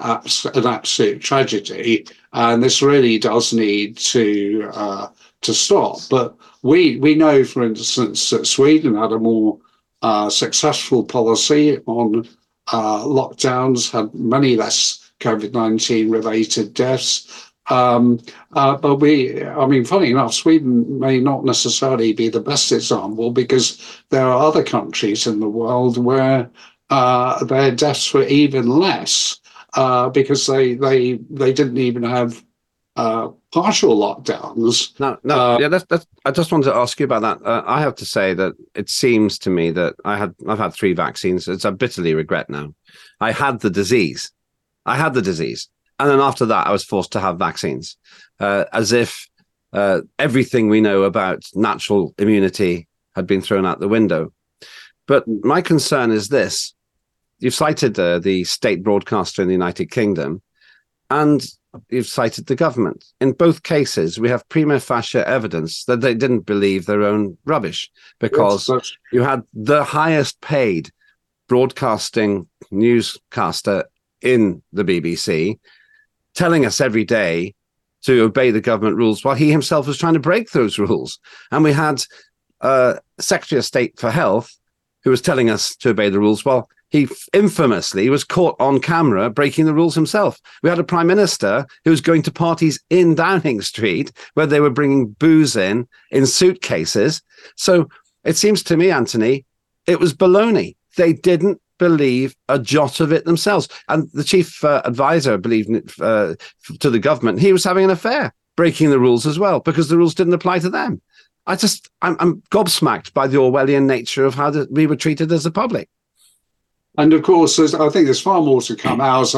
absolute 0.66 1.22
tragedy. 1.22 2.06
And 2.34 2.64
this 2.64 2.82
really 2.82 3.18
does 3.20 3.54
need 3.54 3.98
to 3.98 4.70
uh, 4.74 5.08
to 5.42 5.54
stop. 5.54 5.98
But 6.10 6.36
we 6.62 6.98
we 6.98 7.16
know, 7.16 7.44
for 7.44 7.64
instance, 7.64 8.30
that 8.30 8.46
Sweden 8.46 8.96
had 8.96 9.12
a 9.12 9.20
more 9.20 9.60
uh, 10.02 10.30
successful 10.30 11.04
policy 11.04 11.80
on 11.86 12.28
uh, 12.72 13.04
lockdowns, 13.04 13.92
had 13.92 14.14
many 14.14 14.56
less 14.56 15.12
COVID 15.20 15.54
nineteen 15.54 16.10
related 16.10 16.74
deaths. 16.74 17.52
Um, 17.70 18.20
uh, 18.54 18.76
but 18.76 18.96
we, 18.96 19.44
I 19.46 19.66
mean, 19.66 19.86
funny 19.86 20.12
enough, 20.12 20.34
Sweden 20.34 21.00
may 21.00 21.20
not 21.20 21.46
necessarily 21.46 22.12
be 22.12 22.28
the 22.28 22.42
best 22.42 22.72
example 22.72 23.32
because 23.32 24.02
there 24.10 24.26
are 24.26 24.44
other 24.44 24.64
countries 24.64 25.28
in 25.28 25.40
the 25.40 25.48
world 25.48 25.98
where 25.98 26.50
uh, 26.92 27.44
their 27.46 27.72
deaths 27.72 28.14
were 28.14 28.26
even 28.26 28.68
less 28.68 29.40
uh, 29.74 30.10
because 30.10 30.46
they 30.46 30.76
they 30.76 31.14
they 31.30 31.54
didn't 31.54 31.78
even 31.78 32.04
have 32.04 32.44
uh, 32.98 33.30
partial 33.54 33.98
lockdowns. 33.98 35.00
No, 35.00 35.18
no, 35.24 35.40
uh, 35.40 35.58
yeah, 35.60 35.70
that's, 35.70 35.86
that's, 35.86 36.06
I 36.26 36.32
just 36.32 36.52
wanted 36.52 36.66
to 36.66 36.76
ask 36.76 37.00
you 37.00 37.06
about 37.06 37.22
that. 37.22 37.48
Uh, 37.48 37.64
I 37.66 37.80
have 37.82 37.96
to 37.96 38.06
say 38.06 38.34
that 38.34 38.54
it 38.76 38.90
seems 38.90 39.40
to 39.40 39.50
me 39.50 39.72
that 39.72 39.96
I 40.04 40.18
had, 40.18 40.36
I've 40.48 40.58
had 40.58 40.74
three 40.74 40.94
vaccines. 40.94 41.48
It's 41.48 41.64
I 41.64 41.72
bitterly 41.72 42.14
regret 42.14 42.50
now. 42.50 42.76
I 43.22 43.32
had 43.32 43.62
the 43.62 43.70
disease. 43.70 44.32
I 44.86 44.98
had 44.98 45.14
the 45.14 45.22
disease, 45.22 45.70
and 46.00 46.10
then 46.10 46.20
after 46.20 46.46
that, 46.48 46.68
I 46.68 46.72
was 46.72 46.84
forced 46.84 47.14
to 47.14 47.20
have 47.20 47.38
vaccines, 47.38 47.98
uh, 48.40 48.66
as 48.74 48.92
if 48.92 49.28
uh, 49.72 50.02
everything 50.20 50.68
we 50.68 50.82
know 50.82 51.04
about 51.04 51.44
natural 51.54 52.14
immunity 52.18 52.88
had 53.16 53.28
been 53.28 53.42
thrown 53.42 53.66
out 53.66 53.80
the 53.80 53.88
window. 53.88 54.34
But 55.08 55.28
my 55.28 55.62
concern 55.62 56.12
is 56.12 56.30
this: 56.30 56.74
you've 57.42 57.54
cited 57.54 58.00
uh, 58.00 58.20
the 58.20 58.44
state 58.46 58.84
broadcaster 58.84 59.42
in 59.42 59.48
the 59.48 59.54
United 59.54 59.92
Kingdom, 59.92 60.42
and 61.10 61.46
you've 61.90 62.08
cited 62.08 62.46
the 62.46 62.56
government. 62.56 63.04
In 63.20 63.34
both 63.34 63.64
cases, 63.64 64.20
we 64.20 64.30
have 64.30 64.48
prima 64.50 64.80
facie 64.80 65.20
evidence 65.20 65.86
that 65.86 66.02
they 66.02 66.14
didn't 66.14 66.42
believe 66.46 66.86
their 66.86 67.04
own 67.04 67.38
rubbish 67.46 67.90
because 68.20 68.70
yes, 68.70 68.94
you 69.12 69.22
had 69.22 69.42
the 69.54 69.84
highest 69.84 70.40
paid 70.42 70.92
broadcasting 71.48 72.48
newscaster 72.72 73.86
in 74.22 74.62
the 74.72 74.86
BBC 74.86 75.60
telling 76.34 76.66
us 76.66 76.80
every 76.80 77.04
day 77.04 77.54
to 78.04 78.22
obey 78.24 78.52
the 78.52 78.62
government 78.62 78.96
rules 78.96 79.24
while 79.24 79.36
he 79.36 79.52
himself 79.52 79.88
was 79.88 79.98
trying 79.98 80.14
to 80.14 80.20
break 80.20 80.52
those 80.52 80.80
rules. 80.80 81.20
And 81.52 81.64
we 81.64 81.74
had 81.74 82.04
uh, 82.62 82.96
Secretary 83.20 83.60
of 83.60 83.66
State 83.66 84.00
for 84.00 84.12
Health 84.12 84.56
who 85.04 85.10
was 85.10 85.22
telling 85.22 85.50
us 85.50 85.76
to 85.78 85.90
obey 85.90 86.10
the 86.10 86.20
rules 86.20 86.46
while 86.46 86.70
he 86.92 87.08
infamously 87.34 88.10
was 88.10 88.24
caught 88.24 88.56
on 88.60 88.80
camera 88.80 89.30
breaking 89.30 89.66
the 89.66 89.74
rules 89.74 89.96
himself. 89.96 90.40
We 90.62 90.70
had 90.70 90.80
a 90.80 90.84
prime 90.84 91.08
minister 91.08 91.66
who 91.84 91.92
was 91.92 92.02
going 92.02 92.22
to 92.24 92.32
parties 92.32 92.80
in 92.90 93.16
Downing 93.16 93.62
Street 93.62 94.12
where 94.36 94.46
they 94.46 94.60
were 94.60 94.70
bringing 94.70 95.08
booze 95.08 95.56
in 95.56 95.88
in 96.12 96.26
suitcases. 96.26 97.22
So 97.56 97.90
it 98.24 98.38
seems 98.38 98.62
to 98.64 98.78
me, 98.78 98.92
Anthony, 98.92 99.46
it 99.88 100.00
was 100.00 100.14
baloney. 100.14 100.76
They 100.98 101.14
didn't 101.14 101.62
believe 101.80 102.36
a 102.50 102.60
jot 102.60 103.00
of 103.00 103.12
it 103.12 103.26
themselves. 103.26 103.68
And 103.88 104.08
the 104.14 104.24
chief 104.24 104.64
uh, 104.64 104.82
advisor 104.86 105.38
believed 105.38 106.00
uh, 106.00 106.36
to 106.80 106.90
the 106.90 107.00
government 107.00 107.40
he 107.40 107.54
was 107.54 107.64
having 107.64 107.86
an 107.86 107.90
affair, 107.90 108.34
breaking 108.56 108.90
the 108.90 109.00
rules 109.00 109.26
as 109.26 109.40
well 109.40 109.62
because 109.62 109.88
the 109.88 109.98
rules 109.98 110.14
didn't 110.14 110.34
apply 110.34 110.60
to 110.60 110.70
them. 110.70 111.02
I 111.48 111.56
just, 111.56 111.90
I'm, 112.02 112.18
I'm 112.20 112.42
gobsmacked 112.52 113.14
by 113.14 113.28
the 113.28 113.38
Orwellian 113.38 113.86
nature 113.86 114.26
of 114.26 114.36
how 114.36 114.52
the, 114.52 114.68
we 114.70 114.86
were 114.86 114.96
treated 114.96 115.32
as 115.32 115.46
a 115.46 115.52
public. 115.52 115.90
And 116.98 117.14
of 117.14 117.24
course, 117.24 117.58
I 117.58 117.90
think 117.90 118.06
there's 118.06 118.20
far 118.20 118.42
more 118.42 118.62
to 118.64 118.76
come 118.76 119.00
out. 119.00 119.34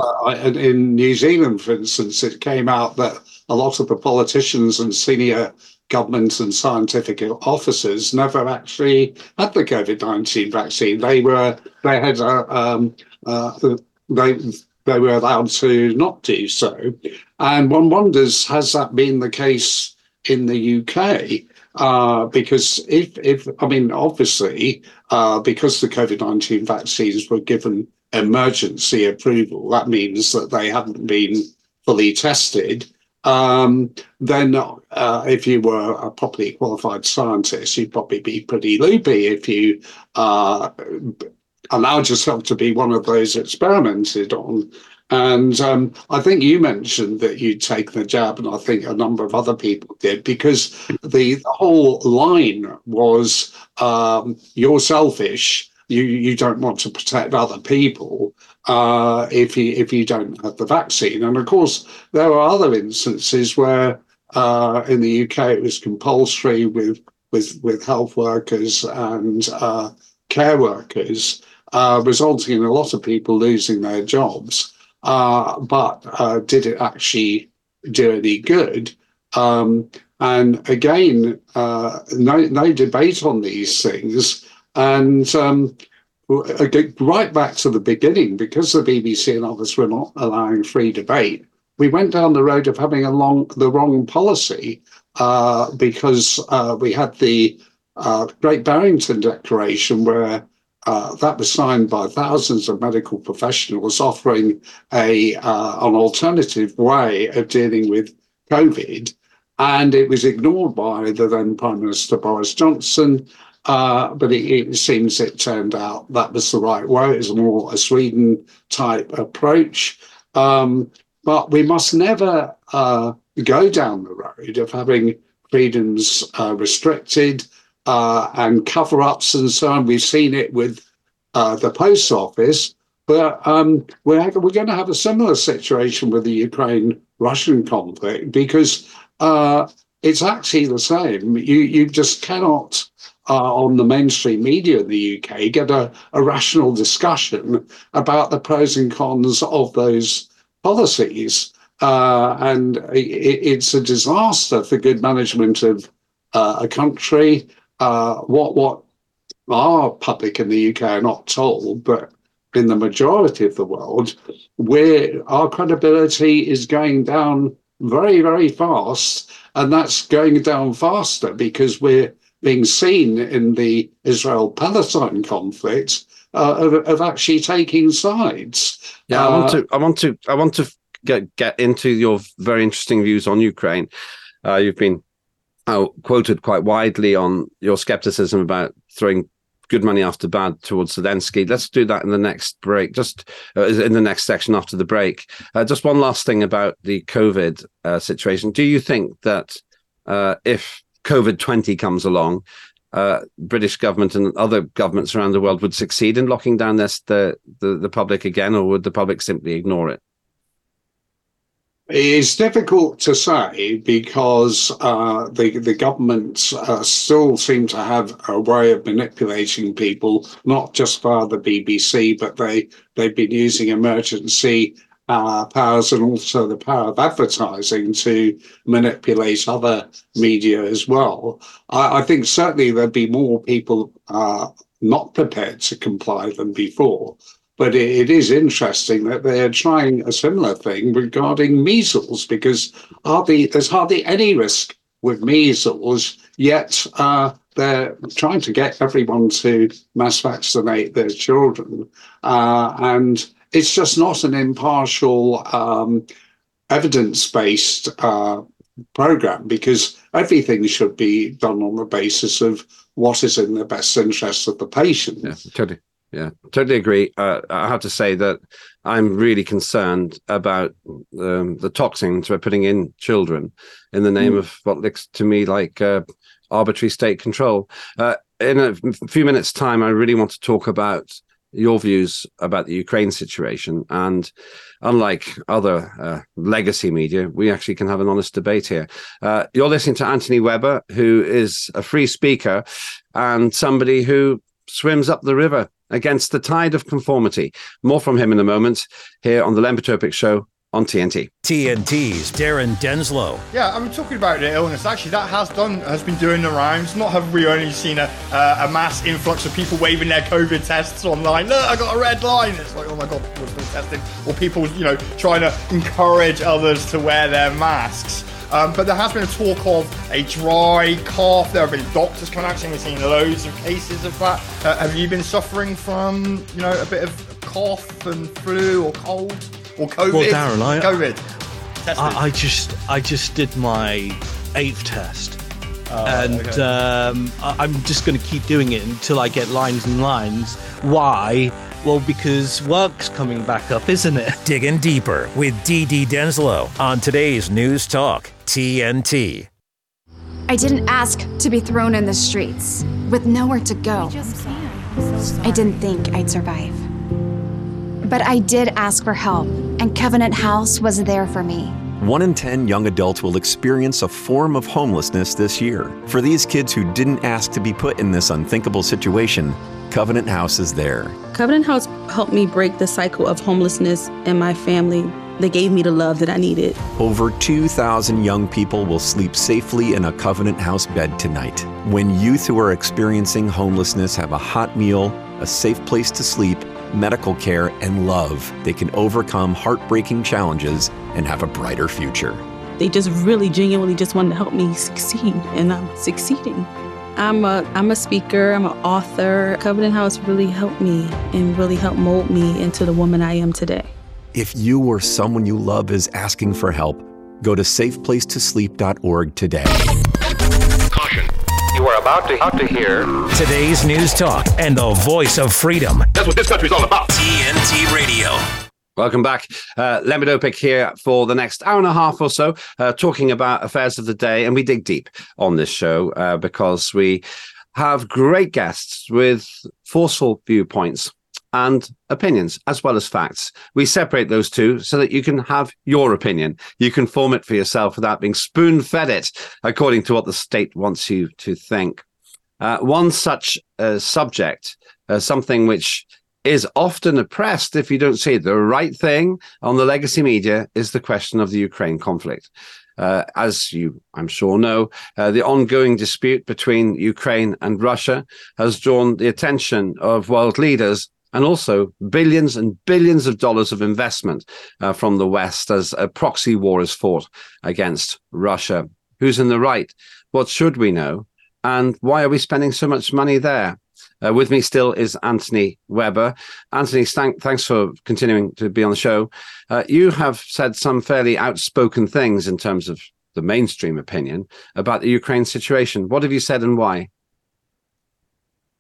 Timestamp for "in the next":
192.04-192.60, 193.66-194.26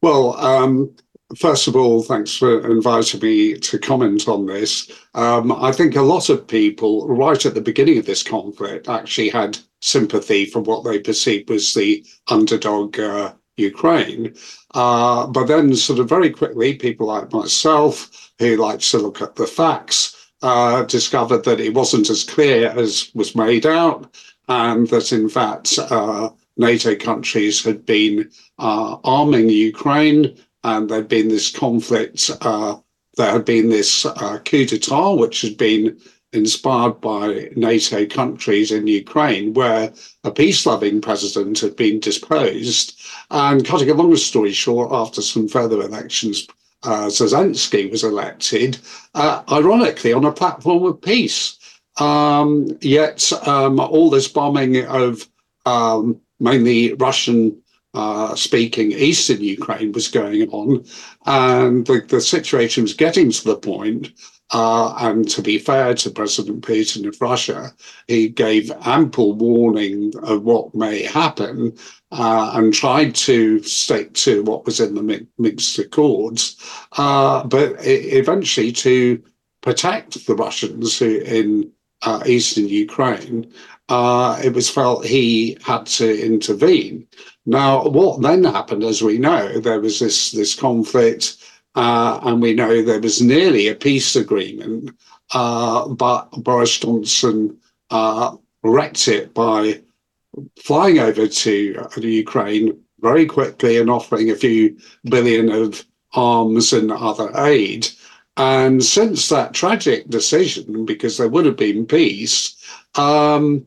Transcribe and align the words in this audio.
Well, 0.01 0.36
um, 0.38 0.95
first 1.38 1.67
of 1.67 1.75
all, 1.75 2.03
thanks 2.03 2.36
for 2.36 2.69
inviting 2.69 3.21
me 3.21 3.58
to 3.58 3.79
comment 3.79 4.27
on 4.27 4.45
this. 4.45 4.91
Um, 5.15 5.51
I 5.51 5.71
think 5.71 5.95
a 5.95 6.01
lot 6.01 6.29
of 6.29 6.47
people, 6.47 7.08
right 7.08 7.45
at 7.45 7.53
the 7.56 7.62
beginning 7.62 7.97
of 7.97 8.06
this 8.06 8.23
conflict, 8.23 8.89
actually 8.89 9.29
had 9.29 9.58
sympathy 9.82 10.45
for 10.45 10.62
what 10.62 10.84
they 10.84 10.99
perceived 10.99 11.49
was 11.49 11.73
the 11.73 12.06
underdog 12.29 12.99
uh, 12.99 13.34
Ukraine. 13.57 14.33
Uh, 14.73 15.27
but 15.27 15.45
then, 15.45 15.75
sort 15.75 15.99
of 15.99 16.09
very 16.09 16.29
quickly, 16.29 16.75
people 16.75 17.07
like 17.07 17.31
myself, 17.31 18.31
who 18.39 18.57
likes 18.57 18.91
to 18.91 18.97
look 18.97 19.21
at 19.21 19.35
the 19.35 19.47
facts, 19.47 20.29
uh, 20.41 20.83
discovered 20.83 21.45
that 21.45 21.59
it 21.59 21.73
wasn't 21.73 22.09
as 22.09 22.23
clear 22.23 22.69
as 22.77 23.09
was 23.13 23.35
made 23.35 23.65
out, 23.65 24.13
and 24.47 24.87
that 24.89 25.11
in 25.11 25.29
fact, 25.29 25.77
uh, 25.79 26.29
NATO 26.57 26.95
countries 26.95 27.63
had 27.63 27.85
been 27.85 28.29
uh, 28.59 28.97
arming 29.03 29.49
Ukraine 29.49 30.37
and 30.63 30.89
there'd 30.89 31.07
been 31.07 31.27
this 31.27 31.51
conflict. 31.51 32.29
Uh, 32.41 32.77
there 33.17 33.31
had 33.31 33.45
been 33.45 33.69
this 33.69 34.05
uh, 34.05 34.39
coup 34.45 34.65
d'etat, 34.65 35.13
which 35.13 35.41
had 35.41 35.57
been 35.57 35.97
inspired 36.33 36.99
by 36.99 37.49
NATO 37.55 38.05
countries 38.05 38.71
in 38.71 38.87
Ukraine, 38.87 39.53
where 39.53 39.93
a 40.23 40.31
peace 40.31 40.65
loving 40.65 41.01
president 41.01 41.59
had 41.59 41.75
been 41.75 41.99
disposed. 41.99 42.99
And 43.31 43.65
cutting 43.65 43.89
a 43.89 43.93
long 43.93 44.15
story 44.15 44.51
short, 44.51 44.91
after 44.91 45.21
some 45.21 45.47
further 45.47 45.81
elections, 45.81 46.47
uh, 46.83 47.07
Zelensky 47.07 47.89
was 47.89 48.03
elected, 48.03 48.77
uh, 49.15 49.43
ironically, 49.51 50.11
on 50.13 50.25
a 50.25 50.31
platform 50.31 50.83
of 50.83 51.01
peace. 51.01 51.57
Um, 51.97 52.77
yet, 52.81 53.31
um, 53.47 53.79
all 53.79 54.09
this 54.09 54.27
bombing 54.27 54.85
of 54.85 55.27
um, 55.65 56.19
mainly 56.39 56.93
Russian 56.93 57.63
uh, 57.93 58.35
speaking 58.35 58.91
eastern 58.91 59.41
Ukraine 59.41 59.91
was 59.91 60.07
going 60.07 60.49
on, 60.49 60.83
and 61.25 61.85
the, 61.85 62.03
the 62.07 62.21
situation 62.21 62.83
was 62.83 62.93
getting 62.93 63.31
to 63.31 63.43
the 63.43 63.55
point. 63.55 64.11
Uh, 64.53 64.95
and 64.99 65.27
to 65.27 65.41
be 65.41 65.57
fair 65.57 65.95
to 65.95 66.11
President 66.11 66.61
Putin 66.61 67.07
of 67.07 67.19
Russia, 67.19 67.73
he 68.07 68.29
gave 68.29 68.71
ample 68.85 69.33
warning 69.33 70.13
of 70.21 70.43
what 70.43 70.75
may 70.75 71.01
happen 71.01 71.75
uh, 72.11 72.51
and 72.53 72.71
tried 72.71 73.15
to 73.15 73.61
stick 73.63 74.13
to 74.13 74.43
what 74.43 74.65
was 74.65 74.79
in 74.79 74.93
the 74.93 75.27
Minsk 75.39 75.79
Accords, 75.79 76.55
uh, 76.97 77.43
but 77.45 77.75
eventually 77.79 78.71
to 78.71 79.21
protect 79.61 80.27
the 80.27 80.35
Russians 80.35 80.99
who 80.99 81.17
in 81.21 81.71
uh, 82.03 82.21
eastern 82.25 82.67
Ukraine, 82.67 83.51
uh, 83.89 84.39
it 84.43 84.53
was 84.53 84.69
felt 84.69 85.05
he 85.05 85.57
had 85.63 85.85
to 85.85 86.25
intervene. 86.25 87.07
Now, 87.45 87.87
what 87.87 88.21
then 88.21 88.43
happened, 88.43 88.83
as 88.83 89.01
we 89.01 89.17
know, 89.17 89.59
there 89.59 89.79
was 89.79 89.99
this 89.99 90.31
this 90.31 90.55
conflict, 90.55 91.37
uh, 91.75 92.19
and 92.23 92.41
we 92.41 92.53
know 92.53 92.81
there 92.81 92.99
was 92.99 93.21
nearly 93.21 93.67
a 93.67 93.75
peace 93.75 94.15
agreement, 94.15 94.91
uh, 95.33 95.88
but 95.88 96.29
Boris 96.43 96.77
Johnson 96.79 97.57
uh, 97.89 98.36
wrecked 98.63 99.07
it 99.07 99.33
by 99.33 99.81
flying 100.57 100.99
over 100.99 101.27
to 101.27 101.89
Ukraine 101.97 102.79
very 103.01 103.25
quickly 103.25 103.77
and 103.77 103.89
offering 103.89 104.31
a 104.31 104.36
few 104.36 104.77
billion 105.05 105.51
of 105.51 105.86
arms 106.13 106.73
and 106.73 106.91
other 106.91 107.31
aid. 107.38 107.88
And 108.38 108.83
since 108.83 109.29
that 109.29 109.53
tragic 109.53 110.09
decision, 110.09 110.86
because 110.86 111.17
there 111.17 111.29
would 111.29 111.45
have 111.45 111.57
been 111.57 111.86
peace, 111.86 112.55
um, 112.95 113.65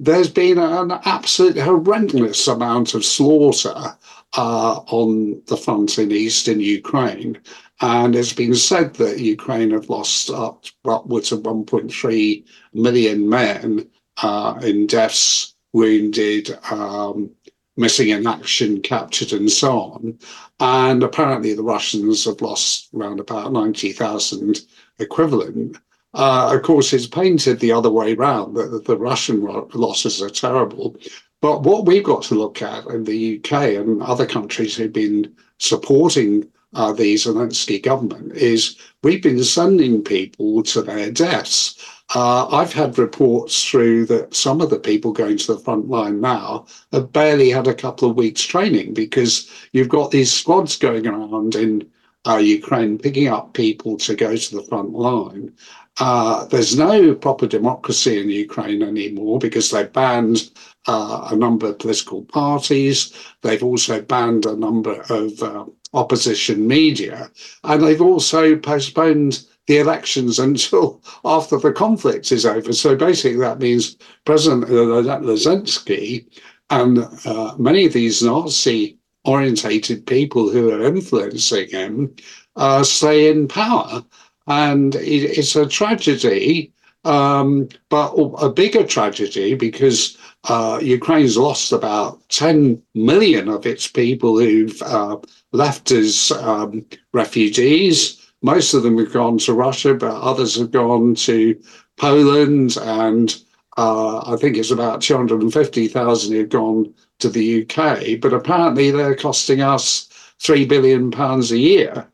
there's 0.00 0.30
been 0.30 0.58
an 0.58 0.92
absolute 1.04 1.56
horrendous 1.56 2.46
amount 2.48 2.94
of 2.94 3.04
slaughter 3.04 3.96
uh, 4.36 4.80
on 4.86 5.42
the 5.46 5.56
front 5.56 5.98
in 5.98 6.12
eastern 6.12 6.60
Ukraine. 6.60 7.38
And 7.80 8.16
it's 8.16 8.32
been 8.32 8.54
said 8.54 8.94
that 8.94 9.20
Ukraine 9.20 9.70
have 9.70 9.88
lost 9.88 10.30
up, 10.30 10.64
upwards 10.84 11.32
of 11.32 11.40
1.3 11.40 12.44
million 12.74 13.28
men 13.28 13.88
uh, 14.22 14.58
in 14.62 14.86
deaths, 14.86 15.54
wounded, 15.72 16.58
um, 16.70 17.30
missing 17.76 18.08
in 18.08 18.26
action, 18.26 18.82
captured, 18.82 19.32
and 19.32 19.50
so 19.50 19.80
on. 19.80 20.18
And 20.58 21.02
apparently 21.04 21.54
the 21.54 21.62
Russians 21.62 22.24
have 22.24 22.40
lost 22.40 22.88
around 22.92 23.20
about 23.20 23.52
90,000 23.52 24.60
equivalent. 24.98 25.76
Uh, 26.14 26.50
of 26.52 26.62
course, 26.62 26.92
it's 26.92 27.06
painted 27.06 27.60
the 27.60 27.70
other 27.70 27.90
way 27.90 28.14
around 28.14 28.54
that 28.54 28.84
the 28.86 28.96
Russian 28.96 29.40
losses 29.74 30.20
are 30.20 30.30
terrible. 30.30 30.96
But 31.40 31.62
what 31.62 31.86
we've 31.86 32.04
got 32.04 32.22
to 32.24 32.34
look 32.34 32.62
at 32.62 32.86
in 32.86 33.04
the 33.04 33.38
UK 33.38 33.52
and 33.76 34.02
other 34.02 34.26
countries 34.26 34.76
who've 34.76 34.92
been 34.92 35.34
supporting 35.58 36.48
uh, 36.74 36.92
the 36.92 37.14
Zelensky 37.14 37.82
government 37.82 38.32
is 38.32 38.76
we've 39.02 39.22
been 39.22 39.42
sending 39.42 40.02
people 40.02 40.62
to 40.64 40.82
their 40.82 41.10
deaths. 41.10 41.82
Uh, 42.14 42.46
I've 42.48 42.72
had 42.72 42.98
reports 42.98 43.64
through 43.64 44.06
that 44.06 44.34
some 44.34 44.60
of 44.60 44.70
the 44.70 44.78
people 44.78 45.12
going 45.12 45.36
to 45.38 45.54
the 45.54 45.60
front 45.60 45.88
line 45.88 46.20
now 46.20 46.66
have 46.92 47.12
barely 47.12 47.50
had 47.50 47.66
a 47.66 47.74
couple 47.74 48.10
of 48.10 48.16
weeks 48.16 48.42
training 48.42 48.94
because 48.94 49.50
you've 49.72 49.88
got 49.90 50.10
these 50.10 50.32
squads 50.32 50.76
going 50.76 51.06
around 51.06 51.54
in 51.54 51.88
uh, 52.26 52.36
Ukraine 52.36 52.98
picking 52.98 53.28
up 53.28 53.54
people 53.54 53.96
to 53.98 54.14
go 54.14 54.36
to 54.36 54.56
the 54.56 54.62
front 54.62 54.92
line. 54.92 55.52
Uh, 56.00 56.44
there's 56.46 56.78
no 56.78 57.14
proper 57.14 57.46
democracy 57.46 58.20
in 58.20 58.30
Ukraine 58.30 58.82
anymore 58.82 59.38
because 59.38 59.70
they 59.70 59.84
banned 59.84 60.50
uh, 60.88 61.28
a 61.30 61.36
number 61.36 61.66
of 61.68 61.78
political 61.78 62.24
parties. 62.24 63.12
They've 63.42 63.62
also 63.62 64.02
banned 64.02 64.46
a 64.46 64.56
number 64.56 65.04
of 65.10 65.42
uh, 65.42 65.66
opposition 65.94 66.66
media. 66.66 67.30
And 67.64 67.82
they've 67.82 68.00
also 68.00 68.56
postponed 68.56 69.44
the 69.66 69.78
elections 69.78 70.38
until 70.48 71.02
after 71.24 71.58
the 71.58 71.72
conflict 71.72 72.32
is 72.32 72.44
over. 72.44 72.72
So 72.72 72.96
basically, 72.96 73.38
that 73.40 73.60
means 73.60 73.96
President 74.24 74.64
Zelensky 74.64 76.26
and 76.70 76.98
uh, 77.24 77.54
many 77.58 77.86
of 77.86 77.92
these 77.92 78.22
Nazi 78.22 78.98
orientated 79.24 80.06
people 80.06 80.50
who 80.50 80.70
are 80.72 80.86
influencing 80.86 81.68
him 81.68 82.14
uh, 82.56 82.82
stay 82.82 83.30
in 83.30 83.46
power 83.46 84.02
and 84.48 84.94
it, 84.94 85.38
it's 85.38 85.54
a 85.54 85.66
tragedy, 85.66 86.72
um, 87.04 87.68
but 87.88 88.12
a 88.14 88.50
bigger 88.50 88.84
tragedy 88.84 89.54
because 89.54 90.16
uh, 90.48 90.78
Ukraine's 90.82 91.36
lost 91.36 91.72
about 91.72 92.20
10 92.28 92.82
million 92.94 93.48
of 93.48 93.66
its 93.66 93.86
people 93.86 94.38
who've 94.38 94.80
uh, 94.82 95.16
left 95.52 95.90
as 95.90 96.30
um, 96.32 96.84
refugees. 97.12 98.30
Most 98.42 98.74
of 98.74 98.82
them 98.82 98.98
have 98.98 99.12
gone 99.12 99.38
to 99.38 99.52
Russia, 99.52 99.94
but 99.94 100.20
others 100.20 100.56
have 100.56 100.70
gone 100.70 101.14
to 101.16 101.60
Poland 101.96 102.76
and 102.80 103.36
Uh, 103.78 104.34
I 104.34 104.36
think 104.36 104.56
it's 104.56 104.72
about 104.72 105.00
250,000 105.00 106.32
who've 106.32 106.48
gone 106.48 106.92
to 107.20 107.28
the 107.28 107.62
UK, 107.62 108.20
but 108.20 108.32
apparently 108.32 108.90
they're 108.90 109.14
costing 109.14 109.60
us 109.60 110.08
three 110.40 110.64
billion 110.66 111.12
pounds 111.12 111.52
a 111.52 111.58
year. 111.58 112.10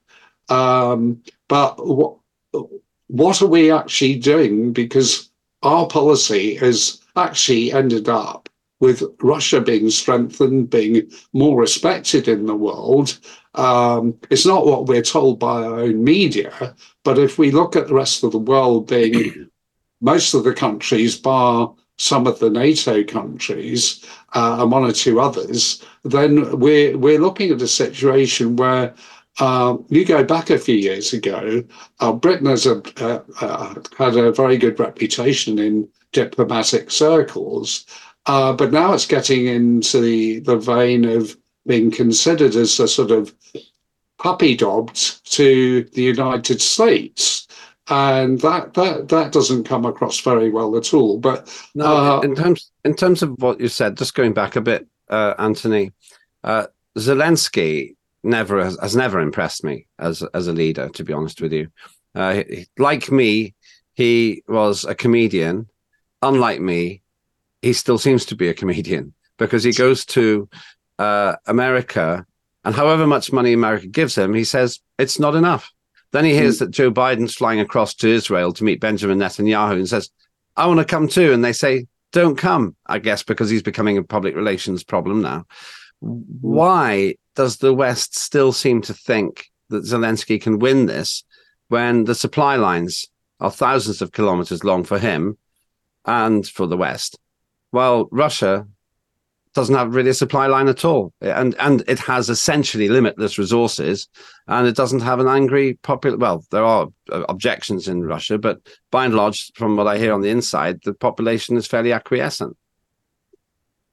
Um, 0.51 1.23
but 1.49 1.75
what 1.87 2.19
what 3.15 3.41
are 3.41 3.47
we 3.47 3.71
actually 3.71 4.17
doing? 4.17 4.73
Because 4.73 5.31
our 5.63 5.87
policy 5.87 6.57
has 6.57 7.01
actually 7.15 7.73
ended 7.73 8.09
up 8.09 8.49
with 8.81 9.05
Russia 9.23 9.61
being 9.61 9.89
strengthened, 9.89 10.69
being 10.69 11.09
more 11.33 11.61
respected 11.61 12.27
in 12.27 12.47
the 12.47 12.57
world. 12.57 13.21
Um, 13.55 14.19
it's 14.31 14.45
not 14.45 14.67
what 14.67 14.87
we're 14.87 15.01
told 15.01 15.39
by 15.39 15.63
our 15.63 15.79
own 15.79 16.03
media, 16.03 16.75
but 17.05 17.17
if 17.17 17.39
we 17.39 17.53
look 17.53 17.77
at 17.77 17.87
the 17.87 17.95
rest 17.95 18.25
of 18.25 18.33
the 18.33 18.39
world 18.39 18.89
being 18.89 19.49
most 20.01 20.35
of 20.35 20.43
the 20.43 20.53
countries, 20.53 21.17
bar 21.17 21.73
some 21.97 22.27
of 22.27 22.41
the 22.41 22.51
NATO 22.51 23.05
countries 23.05 24.05
uh, 24.35 24.57
and 24.59 24.73
one 24.73 24.83
or 24.83 24.91
two 24.91 25.21
others, 25.21 25.85
then 26.03 26.59
we're 26.59 26.99
we're 26.99 27.21
looking 27.21 27.53
at 27.53 27.63
a 27.63 27.69
situation 27.69 28.57
where 28.57 28.93
uh, 29.41 29.77
you 29.89 30.05
go 30.05 30.23
back 30.23 30.51
a 30.51 30.59
few 30.59 30.77
years 30.77 31.13
ago, 31.13 31.63
uh, 32.01 32.13
Britain 32.13 32.47
has 32.47 32.67
a, 32.67 32.81
uh, 33.05 33.23
uh, 33.41 33.75
had 33.99 34.17
a 34.17 34.33
very 34.33 34.57
good 34.57 34.79
reputation 34.79 35.59
in 35.59 35.89
diplomatic 36.13 36.91
circles, 36.91 37.85
uh, 38.27 38.53
but 38.53 38.73
now 38.73 38.93
it's 38.93 39.07
getting 39.07 39.47
into 39.47 40.01
the, 40.01 40.39
the 40.41 40.57
vein 40.57 41.05
of 41.05 41.37
being 41.67 41.91
considered 41.91 42.55
as 42.55 42.79
a 42.79 42.87
sort 42.87 43.11
of 43.11 43.35
puppy 44.19 44.57
dog 44.57 44.95
to 44.95 45.83
the 45.95 46.03
United 46.03 46.61
States. 46.61 47.49
And 47.89 48.41
that, 48.41 48.73
that 48.75 49.09
that 49.11 49.33
doesn't 49.33 49.65
come 49.65 49.85
across 49.85 50.19
very 50.21 50.51
well 50.51 50.75
at 50.79 50.95
all. 50.95 51.19
But 51.19 51.55
no, 51.75 52.23
in 52.23 52.35
terms 52.35 52.71
in 52.83 52.95
terms 52.95 53.23
of 53.23 53.35
what 53.43 53.61
you 53.61 53.69
said, 53.69 53.99
just 53.99 54.15
going 54.15 54.33
back 54.33 54.57
a 54.57 54.63
bit, 54.63 54.87
Anthony, 55.11 55.93
Zelensky 56.97 57.97
never 58.25 58.65
has, 58.65 58.79
has, 58.81 58.97
never 58.97 59.21
impressed 59.21 59.65
me 59.65 59.87
as 59.99 60.23
as 60.35 60.47
a 60.49 60.53
leader. 60.53 60.89
To 60.89 61.05
be 61.05 61.13
honest 61.13 61.41
with 61.41 61.53
you, 61.53 61.69
uh, 62.15 62.43
like 62.79 63.11
me, 63.11 63.55
he 63.95 64.43
was 64.49 64.85
a 64.85 64.95
comedian. 64.95 65.69
Unlike 66.23 66.61
me, 66.61 67.03
he 67.63 67.73
still 67.73 67.99
seems 67.99 68.25
to 68.27 68.37
be 68.37 68.49
a 68.49 68.55
comedian 68.55 69.13
because 69.39 69.63
he 69.63 69.73
goes 69.73 70.05
to 70.07 70.49
uh, 70.99 71.37
America, 71.47 72.25
and 72.65 72.75
however 72.75 73.07
much 73.07 73.33
money 73.33 73.53
America 73.53 73.87
gives 73.87 74.17
him, 74.17 74.33
he 74.33 74.45
says 74.45 74.81
it's 74.99 75.19
not 75.19 75.35
enough. 75.35 75.71
Then 76.13 76.25
he 76.25 76.33
hears 76.33 76.57
mm. 76.57 76.59
that 76.61 76.71
Joe 76.71 76.93
Biden's 76.93 77.35
flying 77.35 77.61
across 77.61 77.95
to 77.97 78.09
Israel 78.09 78.53
to 78.53 78.65
meet 78.65 78.81
Benjamin 78.81 79.19
Netanyahu 79.19 79.75
and 79.75 79.89
says, 79.89 80.11
"I 80.57 80.67
want 80.67 80.79
to 80.79 80.85
come 80.85 81.09
too," 81.09 81.33
and 81.33 81.45
they 81.45 81.53
say, 81.53 81.87
"Don't 82.13 82.37
come." 82.37 82.77
I 82.87 82.99
guess 83.01 83.23
because 83.23 83.51
he's 83.51 83.63
becoming 83.63 83.99
a 83.99 84.03
public 84.03 84.35
relations 84.35 84.85
problem 84.85 85.21
now. 85.23 85.47
Why 86.01 87.17
does 87.35 87.59
the 87.59 87.75
West 87.75 88.17
still 88.17 88.53
seem 88.53 88.81
to 88.83 88.95
think 88.95 89.51
that 89.69 89.85
Zelensky 89.85 90.41
can 90.41 90.59
win 90.59 90.87
this 90.87 91.25
when 91.69 92.05
the 92.05 92.15
supply 92.15 92.57
lines 92.57 93.07
are 93.41 93.51
thousands 93.51 94.01
of 94.01 94.13
kilometers 94.13 94.65
long 94.65 94.85
for 94.85 94.99
him 94.99 95.37
and 96.05 96.47
for 96.47 96.67
the 96.67 96.77
West? 96.77 97.19
Well, 97.73 98.09
Russia 98.11 98.67
doesn't 99.55 99.75
have 99.75 99.95
really 99.95 100.11
a 100.11 100.15
supply 100.15 100.47
line 100.49 100.69
at 100.69 100.85
all, 100.85 101.13
and 101.21 101.55
and 101.61 101.85
it 101.87 102.01
has 102.01 102.29
essentially 102.29 102.89
limitless 102.89 103.39
resources, 103.39 104.09
and 104.49 104.67
it 104.67 104.77
doesn't 104.77 105.01
have 105.01 105.21
an 105.21 105.29
angry 105.29 105.75
popular. 105.83 106.17
Well, 106.19 106.45
there 106.51 106.65
are 106.65 106.89
uh, 107.11 107.23
objections 107.29 107.87
in 107.87 108.03
Russia, 108.03 108.37
but 108.37 108.59
by 108.91 109.05
and 109.05 109.15
large, 109.15 109.53
from 109.55 109.77
what 109.77 109.87
I 109.87 109.99
hear 109.99 110.13
on 110.13 110.23
the 110.23 110.31
inside, 110.31 110.81
the 110.85 110.93
population 110.93 111.57
is 111.57 111.67
fairly 111.67 111.93
acquiescent. 111.93 112.57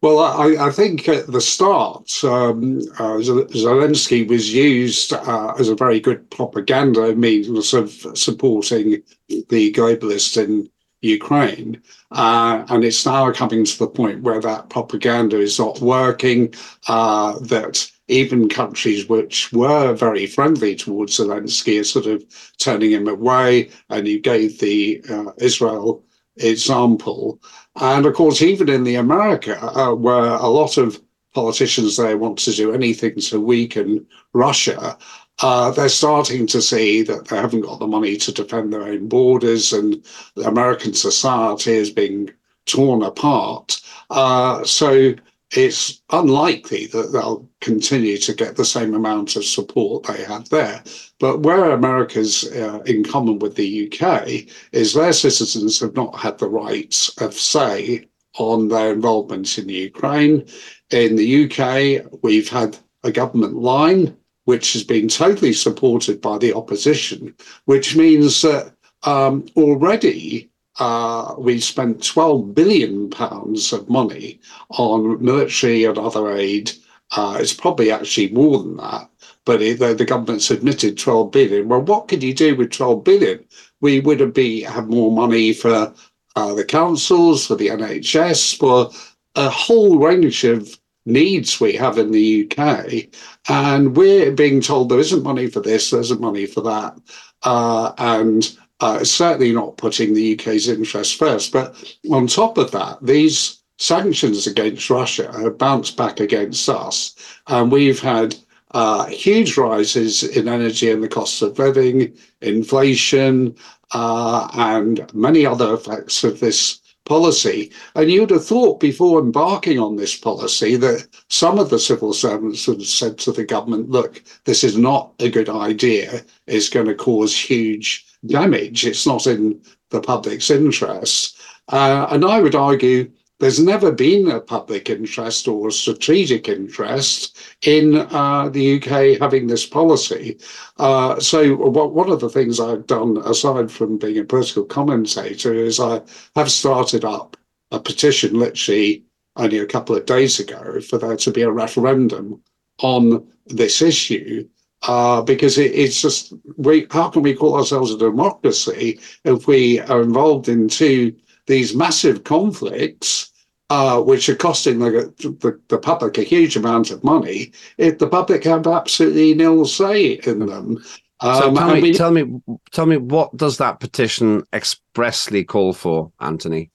Well, 0.02 0.18
I, 0.18 0.68
I, 0.68 0.72
think 0.72 1.08
at 1.08 1.28
the 1.28 1.40
start, 1.40 2.24
um, 2.24 2.80
uh, 2.98 3.22
Zelensky 3.22 4.28
was 4.28 4.52
used 4.52 5.14
uh, 5.14 5.54
as 5.60 5.70
a 5.70 5.76
very 5.76 6.00
good 6.00 6.28
propaganda 6.32 7.16
means 7.16 7.72
of 7.76 7.92
supporting 8.18 9.04
the 9.28 9.72
globalists 9.72 10.44
in 10.44 10.72
Ukraine. 11.02 11.84
Uh, 12.10 12.66
and 12.70 12.84
it's 12.84 13.06
now 13.06 13.32
coming 13.32 13.64
to 13.64 13.78
the 13.78 13.88
point 13.88 14.24
where 14.24 14.42
that 14.42 14.70
propaganda 14.70 15.40
is 15.40 15.60
not 15.60 15.80
working, 15.82 16.52
uh, 16.88 17.38
that 17.40 17.88
even 18.08 18.50
countries 18.50 19.08
which 19.08 19.54
were 19.54 19.94
very 19.94 20.26
friendly 20.26 20.76
towards 20.76 21.20
Zelensky 21.20 21.80
are 21.80 21.84
sort 21.84 22.08
of 22.08 22.24
turning 22.58 22.92
him 22.92 23.08
away. 23.08 23.70
And 23.90 24.08
you 24.08 24.20
gave 24.20 24.60
the 24.60 25.04
uh, 25.08 25.32
Israel 25.38 26.04
example. 26.38 27.40
And 27.76 28.06
of 28.06 28.14
course, 28.14 28.42
even 28.42 28.70
in 28.70 28.84
the 28.84 28.96
America, 28.96 29.60
uh, 29.62 29.94
where 29.94 30.34
a 30.34 30.48
lot 30.48 30.78
of 30.78 31.02
politicians 31.34 31.98
there 31.98 32.18
want 32.18 32.38
to 32.40 32.52
do 32.52 32.74
anything 32.74 33.16
to 33.16 33.40
weaken 33.40 34.06
Russia, 34.34 34.98
uh, 35.42 35.72
they're 35.72 35.90
starting 35.90 36.46
to 36.48 36.62
see 36.62 37.02
that 37.04 37.26
they 37.28 37.38
haven't 37.38 37.62
got 37.62 37.80
the 37.80 37.88
money 37.88 38.18
to 38.18 38.32
defend 38.32 38.72
their 38.72 38.84
own 38.84 39.08
borders, 39.08 39.74
and 39.74 40.06
American 40.46 40.94
society 40.94 41.72
is 41.72 41.90
being 41.90 42.30
torn 42.66 43.02
apart. 43.02 43.82
Uh, 44.10 44.64
so 44.64 45.14
it's 45.54 46.02
unlikely 46.12 46.88
that 46.88 47.12
they'll 47.12 47.48
continue 47.60 48.18
to 48.18 48.34
get 48.34 48.56
the 48.56 48.66
same 48.66 48.94
amount 48.94 49.36
of 49.36 49.44
support 49.44 50.04
they 50.04 50.24
had 50.24 50.48
there. 50.48 50.84
But 51.20 51.42
where 51.42 51.72
America's 51.72 52.46
uh, 52.52 52.80
in 52.86 53.04
common 53.04 53.40
with 53.40 53.56
the 53.56 53.92
UK 53.92 54.48
is 54.72 54.94
their 54.94 55.14
citizens 55.14 55.80
have 55.80 55.96
not 55.96 56.18
had 56.18 56.38
the 56.38 56.50
rights 56.50 57.10
of 57.22 57.34
say 57.34 58.08
on 58.38 58.70
their 58.70 58.94
involvement 58.94 59.58
in 59.58 59.68
the 59.68 59.74
Ukraine. 59.74 60.46
In 60.92 61.16
the 61.16 61.46
UK, 61.46 62.06
we've 62.24 62.50
had 62.50 62.78
a 63.04 63.12
government 63.12 63.56
line 63.56 64.16
which 64.46 64.74
has 64.74 64.84
been 64.84 65.08
totally 65.08 65.54
supported 65.54 66.22
by 66.22 66.38
the 66.38 66.54
opposition, 66.54 67.36
which 67.66 67.96
means 67.96 68.42
that 68.42 68.74
um, 69.04 69.46
already 69.56 70.51
uh, 70.82 71.36
we 71.38 71.60
spent 71.60 72.04
12 72.04 72.56
billion 72.56 73.08
pounds 73.12 73.72
of 73.72 73.88
money 73.88 74.40
on 74.70 75.24
military 75.24 75.84
and 75.84 76.00
other 76.00 76.32
aid. 76.32 76.72
Uh, 77.12 77.38
it's 77.40 77.54
probably 77.54 77.92
actually 77.92 78.30
more 78.32 78.58
than 78.58 78.78
that, 78.78 79.08
but 79.46 79.62
it, 79.62 79.78
the, 79.78 79.94
the, 79.94 80.06
government's 80.06 80.50
admitted 80.50 80.98
12 80.98 81.30
billion. 81.30 81.70
Well, 81.70 81.82
what 81.82 82.08
could 82.08 82.24
you 82.24 82.34
do 82.34 82.56
with 82.56 82.72
12 82.72 83.04
billion? 83.04 83.46
We 83.82 84.00
would 84.00 84.20
have 84.22 84.34
be 84.34 84.62
have 84.64 84.88
more 84.88 85.12
money 85.12 85.54
for 85.54 85.94
uh, 86.36 86.54
the 86.56 86.66
councils, 86.66 87.46
for 87.46 87.54
the 87.54 87.68
NHS, 87.68 88.58
for 88.58 88.90
a 89.36 89.52
whole 89.52 90.00
range 90.00 90.44
of 90.46 90.80
needs 91.06 91.62
we 91.62 91.74
have 91.74 92.00
in 92.00 92.10
the 92.10 92.50
UK, 92.50 93.08
and 93.50 93.96
we're 93.96 94.32
being 94.32 94.62
told 94.62 94.90
there 94.90 95.00
isn't 95.00 95.22
money 95.22 95.46
for 95.46 95.60
this, 95.60 95.92
there 95.92 96.02
isn't 96.02 96.22
money 96.22 96.48
for 96.48 96.62
that, 96.62 96.98
uh, 97.44 97.94
and 98.00 98.58
uh, 98.82 99.04
certainly 99.04 99.54
not 99.54 99.78
putting 99.78 100.14
the 100.14 100.34
UK's 100.34 100.68
interests 100.68 101.14
first. 101.14 101.52
But 101.52 101.96
on 102.12 102.28
top 102.28 102.58
of 102.58 102.72
that, 102.72 102.98
these 103.02 103.60
sanctions 103.78 104.48
against 104.48 104.90
Russia 104.90 105.32
have 105.32 105.58
bounced 105.58 105.98
back 105.98 106.20
against 106.20 106.68
us. 106.68 107.16
And 107.48 107.72
we've 107.72 108.00
had 108.00 108.36
uh, 108.72 109.06
huge 109.06 109.58
rises 109.58 110.24
in 110.24 110.48
energy 110.48 110.90
and 110.90 111.04
the 111.04 111.08
cost 111.08 111.42
of 111.42 111.60
living, 111.60 112.14
inflation, 112.42 113.56
uh, 113.92 114.48
and 114.54 115.12
many 115.14 115.46
other 115.46 115.74
effects 115.74 116.24
of 116.24 116.40
this 116.40 116.80
policy. 117.06 117.72
And 117.96 118.10
you'd 118.10 118.30
have 118.30 118.46
thought 118.46 118.80
before 118.80 119.20
embarking 119.20 119.80
on 119.80 119.96
this 119.96 120.16
policy 120.16 120.76
that 120.78 121.08
some 121.30 121.60
of 121.60 121.70
the 121.70 121.80
civil 121.80 122.14
servants 122.14 122.68
would 122.68 122.80
have 122.80 122.88
said 122.88 123.18
to 123.20 123.32
the 123.32 123.44
government, 123.44 123.90
look, 123.90 124.24
this 124.46 124.64
is 124.64 124.78
not 124.78 125.14
a 125.20 125.30
good 125.30 125.50
idea, 125.50 126.22
it's 126.48 126.70
going 126.70 126.86
to 126.86 126.96
cause 126.96 127.36
huge 127.36 128.06
damage. 128.26 128.86
It's 128.86 129.08
not 129.08 129.28
in 129.28 129.62
the 129.90 130.02
public's 130.02 130.50
interest. 130.50 131.40
Uh, 131.68 132.08
and 132.12 132.26
I 132.26 132.42
would 132.42 132.56
argue 132.56 133.12
there's 133.40 133.60
never 133.60 133.92
been 133.92 134.30
a 134.30 134.40
public 134.40 134.90
interest 134.90 135.48
or 135.48 135.70
a 135.70 135.72
strategic 135.72 136.48
interest 136.48 137.38
in 137.64 137.96
uh, 137.96 138.50
the 138.50 138.76
UK 138.76 139.20
having 139.20 139.48
this 139.48 139.66
policy. 139.66 140.38
Uh, 140.78 141.20
so, 141.20 141.56
what, 141.56 141.94
one 141.94 142.12
of 142.12 142.20
the 142.20 142.30
things 142.30 142.60
I've 142.60 142.86
done, 142.86 143.18
aside 143.26 143.72
from 143.72 143.98
being 143.98 144.20
a 144.20 144.24
political 144.24 144.64
commentator, 144.64 145.56
is 145.56 145.80
I 145.80 146.02
have 146.36 146.52
started 146.52 147.04
up 147.04 147.36
a 147.72 147.80
petition 147.80 148.38
literally 148.38 149.06
only 149.38 149.58
a 149.58 149.66
couple 149.66 149.96
of 149.96 150.06
days 150.06 150.40
ago 150.40 150.80
for 150.82 151.00
there 151.00 151.18
to 151.18 151.32
be 151.32 151.42
a 151.42 151.52
referendum 151.52 152.42
on 152.84 153.28
this 153.48 153.82
issue 153.82 154.48
uh, 154.84 155.22
because 155.22 155.58
it, 155.58 155.74
it's 155.74 156.02
just 156.02 156.34
we, 156.58 156.88
how 156.92 157.10
can 157.10 157.22
we 157.22 157.36
call 157.36 157.56
ourselves 157.56 157.94
a 157.94 157.98
democracy 157.98 159.00
if 159.24 159.48
we 159.48 159.80
are 159.82 160.02
involved 160.02 160.48
in 160.50 160.68
two 160.68 161.16
these 161.48 161.76
massive 161.76 162.24
conflicts, 162.24 163.32
uh, 163.70 164.02
which 164.02 164.30
are 164.30 164.36
costing 164.36 164.80
the, 164.80 165.14
the, 165.18 165.60
the 165.70 165.78
public 165.78 166.18
a 166.18 166.24
huge 166.24 166.56
amount 166.56 166.92
of 166.92 167.04
money, 167.04 167.52
if 167.78 167.98
the 167.98 168.08
public 168.08 168.44
have 168.44 168.68
absolutely 168.68 169.34
nil 169.34 169.66
say 169.66 170.14
in 170.26 170.46
them. 170.46 170.84
Um, 171.20 171.36
so 171.36 171.54
tell 171.54 171.76
me, 171.76 171.82
we, 171.82 171.94
tell 171.94 172.12
me, 172.12 172.42
tell 172.72 172.86
me, 172.86 172.98
what 172.98 173.36
does 173.38 173.58
that 173.58 173.80
petition 173.80 174.44
expressly 174.54 175.44
call 175.44 175.74
for, 175.74 176.12
Anthony? 176.20 176.72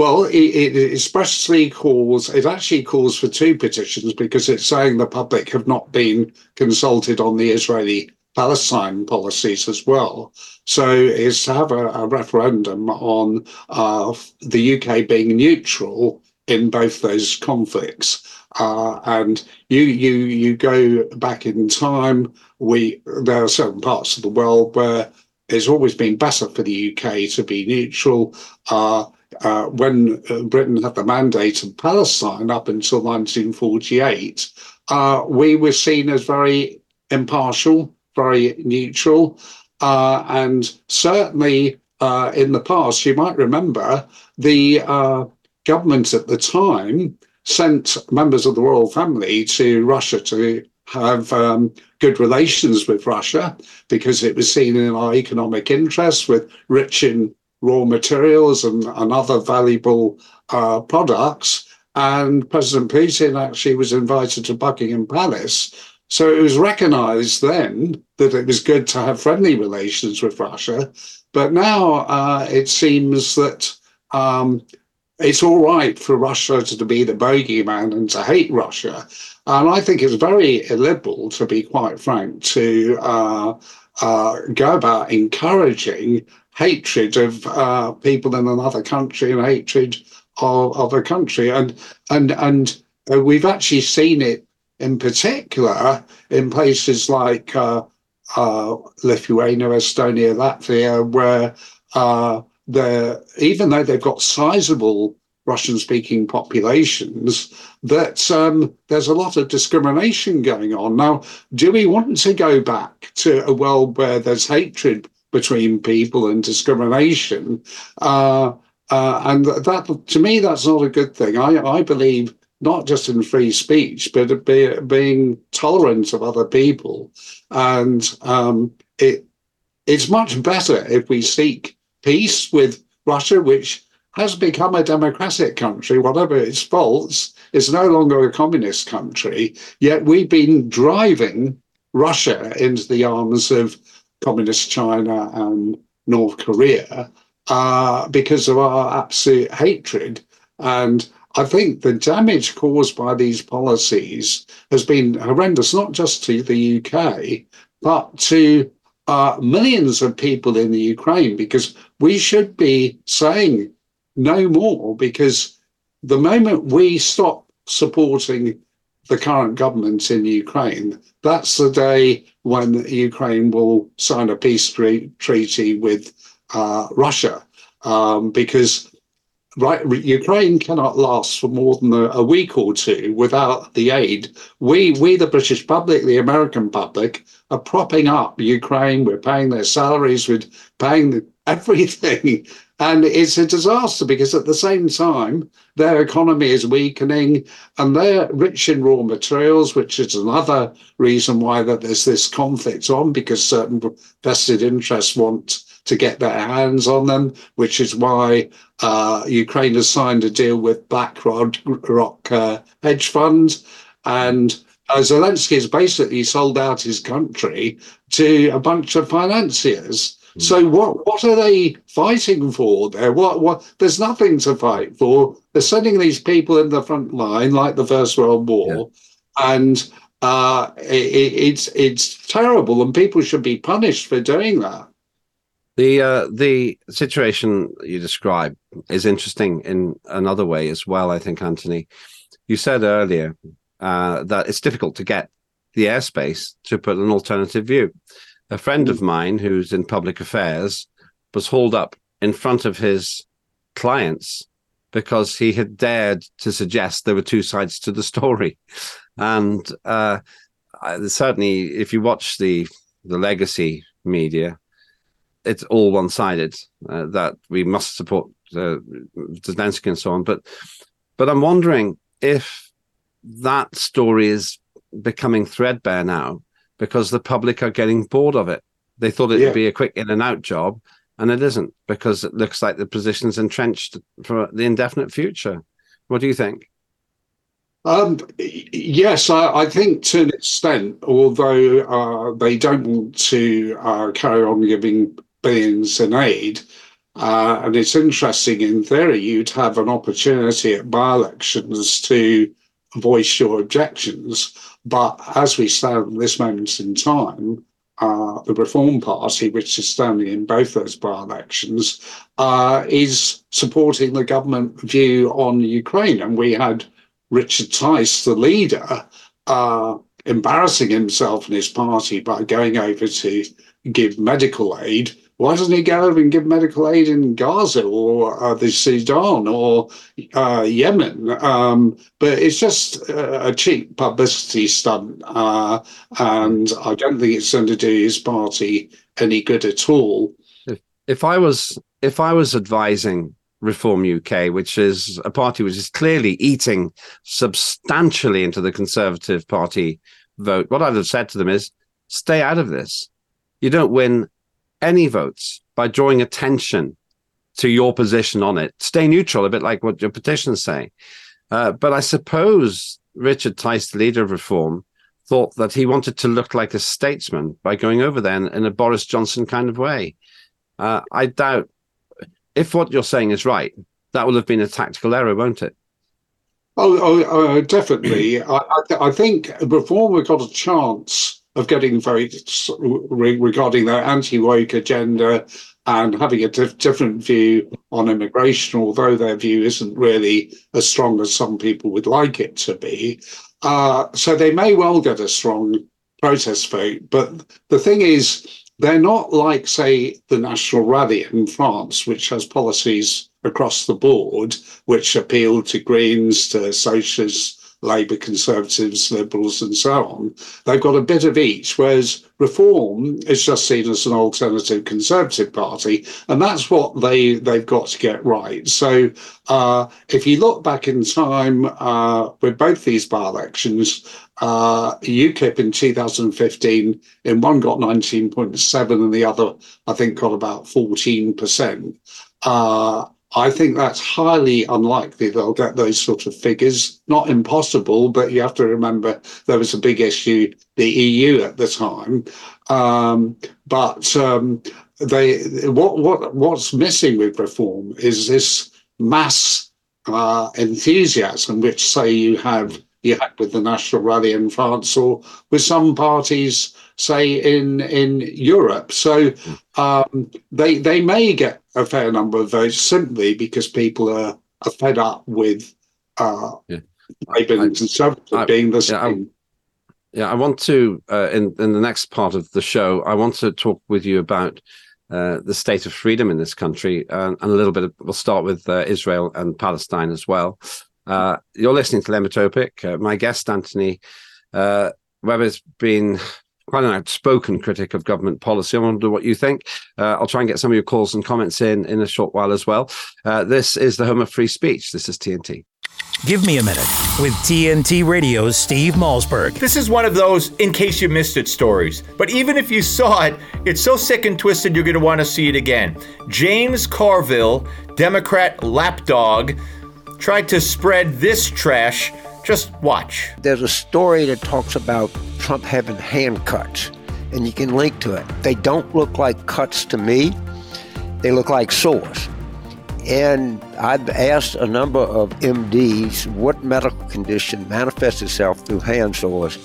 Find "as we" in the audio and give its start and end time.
305.36-305.68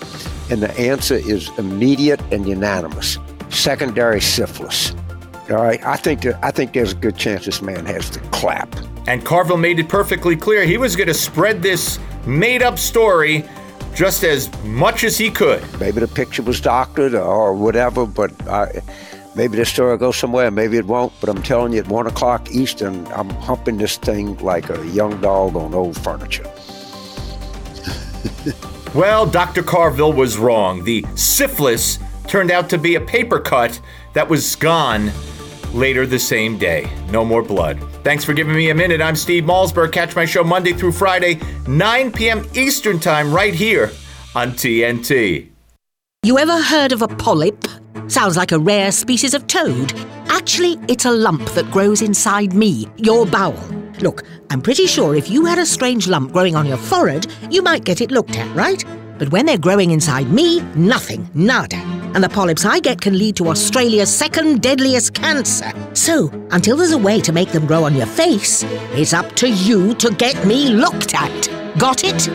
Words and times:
and 0.49 0.63
the 0.63 0.75
answer 0.79 1.13
is 1.17 1.51
immediate 1.59 2.19
and 2.31 2.47
unanimous 2.47 3.19
secondary 3.51 4.21
syphilis. 4.21 4.95
All 5.51 5.57
right, 5.57 5.85
I 5.85 5.97
think 5.97 6.23
that, 6.23 6.43
I 6.43 6.49
think 6.49 6.73
there's 6.73 6.93
a 6.93 6.95
good 6.95 7.15
chance 7.15 7.45
this 7.45 7.61
man 7.61 7.85
has 7.85 8.09
the 8.09 8.21
clap. 8.31 8.75
And 9.05 9.23
Carville 9.23 9.57
made 9.57 9.77
it 9.77 9.87
perfectly 9.87 10.35
clear 10.35 10.65
he 10.65 10.79
was 10.79 10.95
going 10.95 11.09
to 11.09 11.13
spread 11.13 11.61
this 11.61 11.99
made 12.25 12.63
up 12.63 12.79
story 12.79 13.45
just 13.95 14.23
as 14.23 14.51
much 14.63 15.03
as 15.03 15.17
he 15.17 15.31
could. 15.31 15.63
Maybe 15.79 16.01
the 16.01 16.07
picture 16.07 16.43
was 16.43 16.59
doctored 16.59 17.15
or 17.15 17.53
whatever, 17.53 18.05
but 18.05 18.31
I, 18.47 18.81
maybe 19.35 19.57
the 19.57 19.65
story 19.65 19.91
will 19.91 19.97
go 19.97 20.11
somewhere, 20.11 20.51
maybe 20.51 20.77
it 20.77 20.85
won't. 20.85 21.13
But 21.19 21.29
I'm 21.29 21.41
telling 21.41 21.73
you, 21.73 21.79
at 21.79 21.87
one 21.87 22.05
o'clock 22.05 22.51
Eastern, 22.51 23.07
I'm 23.07 23.29
humping 23.29 23.77
this 23.77 23.97
thing 23.97 24.37
like 24.37 24.69
a 24.69 24.85
young 24.87 25.19
dog 25.21 25.55
on 25.55 25.73
old 25.73 25.97
furniture. 25.97 26.49
well, 28.93 29.25
Dr. 29.25 29.63
Carville 29.63 30.13
was 30.13 30.37
wrong. 30.37 30.83
The 30.83 31.05
syphilis 31.15 31.97
turned 32.27 32.51
out 32.51 32.69
to 32.71 32.77
be 32.77 32.95
a 32.95 33.01
paper 33.01 33.39
cut 33.39 33.79
that 34.13 34.27
was 34.27 34.55
gone 34.55 35.11
later 35.73 36.05
the 36.05 36.19
same 36.19 36.57
day. 36.57 36.89
No 37.09 37.23
more 37.23 37.41
blood. 37.41 37.79
Thanks 38.05 38.23
for 38.23 38.33
giving 38.33 38.55
me 38.55 38.69
a 38.69 38.75
minute. 38.75 39.01
I'm 39.01 39.15
Steve 39.15 39.45
Malzberg. 39.45 39.91
Catch 39.91 40.15
my 40.15 40.25
show 40.25 40.43
Monday 40.43 40.73
through 40.73 40.91
Friday, 40.91 41.39
9 41.67 42.11
p.m. 42.11 42.47
Eastern 42.53 42.99
Time, 42.99 43.33
right 43.33 43.51
here 43.51 43.89
on 44.35 44.51
TNT. 44.51 45.49
You 46.21 46.37
ever 46.37 46.61
heard 46.61 46.91
of 46.91 47.01
a 47.01 47.07
polyp? 47.07 47.65
Sounds 48.05 48.37
like 48.37 48.51
a 48.51 48.59
rare 48.59 48.91
species 48.91 49.33
of 49.33 49.47
toad. 49.47 49.91
Actually, 50.27 50.77
it's 50.87 51.05
a 51.05 51.11
lump 51.11 51.49
that 51.53 51.71
grows 51.71 52.03
inside 52.03 52.53
me, 52.53 52.87
your 52.97 53.25
bowel. 53.25 53.57
Look, 54.01 54.21
I'm 54.51 54.61
pretty 54.61 54.85
sure 54.85 55.15
if 55.15 55.31
you 55.31 55.45
had 55.45 55.57
a 55.57 55.65
strange 55.65 56.07
lump 56.07 56.31
growing 56.31 56.55
on 56.55 56.67
your 56.67 56.77
forehead, 56.77 57.25
you 57.49 57.63
might 57.63 57.85
get 57.85 58.01
it 58.01 58.11
looked 58.11 58.37
at, 58.37 58.55
right? 58.55 58.83
But 59.17 59.31
when 59.31 59.45
they're 59.45 59.57
growing 59.57 59.91
inside 59.91 60.29
me, 60.29 60.61
nothing, 60.75 61.29
nada. 61.33 61.77
And 62.13 62.23
the 62.23 62.29
polyps 62.29 62.65
I 62.65 62.79
get 62.79 63.01
can 63.01 63.17
lead 63.17 63.35
to 63.37 63.47
Australia's 63.47 64.13
second 64.13 64.61
deadliest 64.61 65.13
cancer. 65.13 65.71
So, 65.93 66.29
until 66.51 66.77
there's 66.77 66.91
a 66.91 66.97
way 66.97 67.21
to 67.21 67.31
make 67.31 67.51
them 67.51 67.65
grow 67.65 67.83
on 67.83 67.95
your 67.95 68.07
face, 68.07 68.63
it's 68.93 69.13
up 69.13 69.31
to 69.37 69.49
you 69.49 69.93
to 69.95 70.11
get 70.11 70.45
me 70.45 70.69
looked 70.69 71.13
at. 71.13 71.49
Got 71.77 72.03
it? 72.03 72.29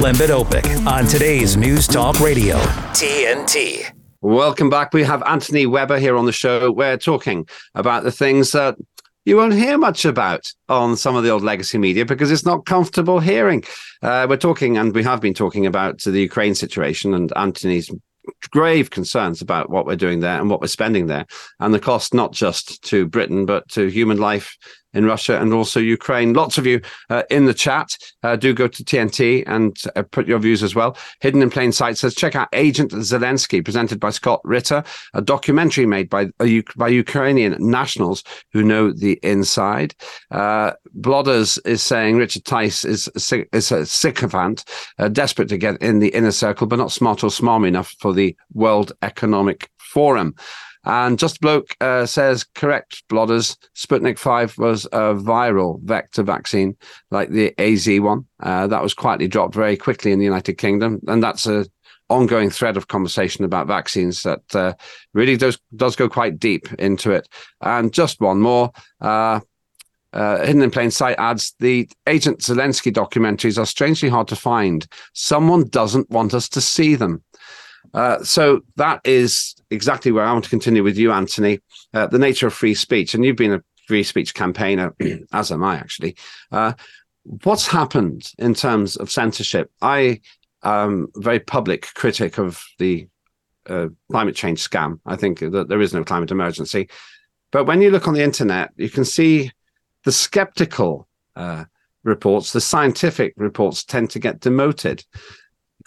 Lembit 0.00 0.30
Öpik 0.30 0.86
on 0.86 1.06
today's 1.06 1.56
News 1.56 1.86
Talk 1.86 2.20
Radio, 2.20 2.56
TNT. 2.94 3.97
Welcome 4.20 4.68
back. 4.68 4.92
We 4.92 5.04
have 5.04 5.22
Anthony 5.26 5.64
Webber 5.64 6.00
here 6.00 6.16
on 6.16 6.26
the 6.26 6.32
show. 6.32 6.72
We're 6.72 6.96
talking 6.96 7.48
about 7.76 8.02
the 8.02 8.10
things 8.10 8.50
that 8.50 8.74
you 9.24 9.36
won't 9.36 9.54
hear 9.54 9.78
much 9.78 10.04
about 10.04 10.52
on 10.68 10.96
some 10.96 11.14
of 11.14 11.22
the 11.22 11.30
old 11.30 11.44
legacy 11.44 11.78
media 11.78 12.04
because 12.04 12.32
it's 12.32 12.44
not 12.44 12.66
comfortable 12.66 13.20
hearing. 13.20 13.62
Uh, 14.02 14.26
we're 14.28 14.36
talking, 14.36 14.76
and 14.76 14.92
we 14.92 15.04
have 15.04 15.20
been 15.20 15.34
talking 15.34 15.66
about 15.66 16.02
the 16.02 16.18
Ukraine 16.18 16.56
situation 16.56 17.14
and 17.14 17.32
Anthony's 17.36 17.92
grave 18.50 18.90
concerns 18.90 19.40
about 19.40 19.70
what 19.70 19.86
we're 19.86 19.94
doing 19.94 20.18
there 20.18 20.40
and 20.40 20.50
what 20.50 20.60
we're 20.60 20.66
spending 20.66 21.06
there, 21.06 21.24
and 21.60 21.72
the 21.72 21.78
cost 21.78 22.12
not 22.12 22.32
just 22.32 22.82
to 22.82 23.06
Britain 23.06 23.46
but 23.46 23.68
to 23.68 23.86
human 23.86 24.18
life 24.18 24.56
in 24.94 25.04
Russia 25.04 25.40
and 25.40 25.52
also 25.52 25.80
Ukraine. 25.80 26.32
Lots 26.32 26.58
of 26.58 26.66
you 26.66 26.80
uh, 27.10 27.22
in 27.30 27.44
the 27.44 27.54
chat. 27.54 27.88
Uh, 28.22 28.36
do 28.36 28.54
go 28.54 28.68
to 28.68 28.84
TNT 28.84 29.44
and 29.46 29.76
uh, 29.96 30.02
put 30.02 30.26
your 30.26 30.38
views 30.38 30.62
as 30.62 30.74
well. 30.74 30.96
Hidden 31.20 31.42
in 31.42 31.50
Plain 31.50 31.72
Sight 31.72 31.98
says 31.98 32.14
check 32.14 32.34
out 32.34 32.48
Agent 32.52 32.92
Zelensky, 32.92 33.64
presented 33.64 34.00
by 34.00 34.10
Scott 34.10 34.40
Ritter, 34.44 34.82
a 35.14 35.22
documentary 35.22 35.86
made 35.86 36.08
by 36.08 36.26
by 36.76 36.88
Ukrainian 36.88 37.56
nationals 37.58 38.24
who 38.52 38.62
know 38.62 38.92
the 38.92 39.18
inside. 39.22 39.94
Uh, 40.30 40.72
Blodders 41.00 41.58
is 41.66 41.82
saying 41.82 42.16
Richard 42.16 42.44
Tice 42.44 42.84
is 42.84 43.08
is 43.52 43.72
a 43.72 43.86
sycophant, 43.86 44.64
uh, 44.98 45.08
desperate 45.08 45.48
to 45.48 45.58
get 45.58 45.80
in 45.82 45.98
the 45.98 46.08
inner 46.08 46.32
circle, 46.32 46.66
but 46.66 46.78
not 46.78 46.92
smart 46.92 47.22
or 47.22 47.30
smarmy 47.30 47.68
enough 47.68 47.94
for 48.00 48.12
the 48.12 48.36
World 48.52 48.92
Economic 49.02 49.70
Forum. 49.78 50.34
And 50.88 51.18
Just 51.18 51.42
Bloke 51.42 51.76
uh, 51.82 52.06
says, 52.06 52.44
correct, 52.44 53.06
Blodders. 53.10 53.58
Sputnik 53.76 54.18
5 54.18 54.56
was 54.56 54.86
a 54.86 55.14
viral 55.14 55.82
vector 55.82 56.22
vaccine 56.22 56.76
like 57.10 57.28
the 57.28 57.54
AZ 57.60 57.86
one. 58.00 58.24
Uh, 58.40 58.66
that 58.66 58.82
was 58.82 58.94
quietly 58.94 59.28
dropped 59.28 59.54
very 59.54 59.76
quickly 59.76 60.12
in 60.12 60.18
the 60.18 60.24
United 60.24 60.54
Kingdom. 60.54 60.98
And 61.06 61.22
that's 61.22 61.46
a 61.46 61.66
ongoing 62.08 62.48
thread 62.48 62.78
of 62.78 62.88
conversation 62.88 63.44
about 63.44 63.66
vaccines 63.66 64.22
that 64.22 64.40
uh, 64.54 64.72
really 65.12 65.36
does 65.36 65.58
does 65.76 65.94
go 65.94 66.08
quite 66.08 66.38
deep 66.38 66.72
into 66.78 67.10
it. 67.10 67.28
And 67.60 67.92
just 67.92 68.20
one 68.22 68.40
more. 68.40 68.72
Uh, 68.98 69.40
uh, 70.14 70.38
Hidden 70.44 70.62
in 70.62 70.70
Plain 70.70 70.90
Sight 70.90 71.16
adds 71.18 71.54
the 71.60 71.86
Agent 72.06 72.38
Zelensky 72.38 72.90
documentaries 72.90 73.58
are 73.58 73.66
strangely 73.66 74.08
hard 74.08 74.26
to 74.28 74.36
find. 74.36 74.86
Someone 75.12 75.68
doesn't 75.68 76.08
want 76.08 76.32
us 76.32 76.48
to 76.48 76.62
see 76.62 76.94
them. 76.94 77.22
Uh, 77.94 78.22
so 78.22 78.60
that 78.76 79.00
is 79.04 79.54
exactly 79.70 80.12
where 80.12 80.24
I 80.24 80.32
want 80.32 80.44
to 80.44 80.50
continue 80.50 80.82
with 80.82 80.96
you, 80.96 81.12
Anthony. 81.12 81.60
Uh, 81.94 82.06
the 82.06 82.18
nature 82.18 82.46
of 82.46 82.54
free 82.54 82.74
speech, 82.74 83.14
and 83.14 83.24
you've 83.24 83.36
been 83.36 83.54
a 83.54 83.62
free 83.86 84.02
speech 84.02 84.34
campaigner, 84.34 84.94
as 85.32 85.50
am 85.50 85.64
I 85.64 85.76
actually. 85.76 86.16
Uh, 86.52 86.74
what's 87.42 87.66
happened 87.66 88.32
in 88.38 88.54
terms 88.54 88.96
of 88.96 89.10
censorship? 89.10 89.70
I 89.82 90.20
am 90.62 91.08
a 91.16 91.20
very 91.20 91.40
public 91.40 91.88
critic 91.94 92.38
of 92.38 92.62
the 92.78 93.08
uh, 93.68 93.88
climate 94.10 94.34
change 94.34 94.66
scam. 94.68 95.00
I 95.06 95.16
think 95.16 95.40
that 95.40 95.68
there 95.68 95.80
is 95.80 95.92
no 95.92 96.04
climate 96.04 96.30
emergency. 96.30 96.88
But 97.50 97.64
when 97.64 97.80
you 97.80 97.90
look 97.90 98.08
on 98.08 98.14
the 98.14 98.22
internet, 98.22 98.70
you 98.76 98.90
can 98.90 99.04
see 99.04 99.50
the 100.04 100.12
skeptical 100.12 101.08
uh, 101.36 101.64
reports, 102.04 102.52
the 102.52 102.60
scientific 102.60 103.34
reports 103.36 103.84
tend 103.84 104.10
to 104.10 104.18
get 104.18 104.40
demoted 104.40 105.04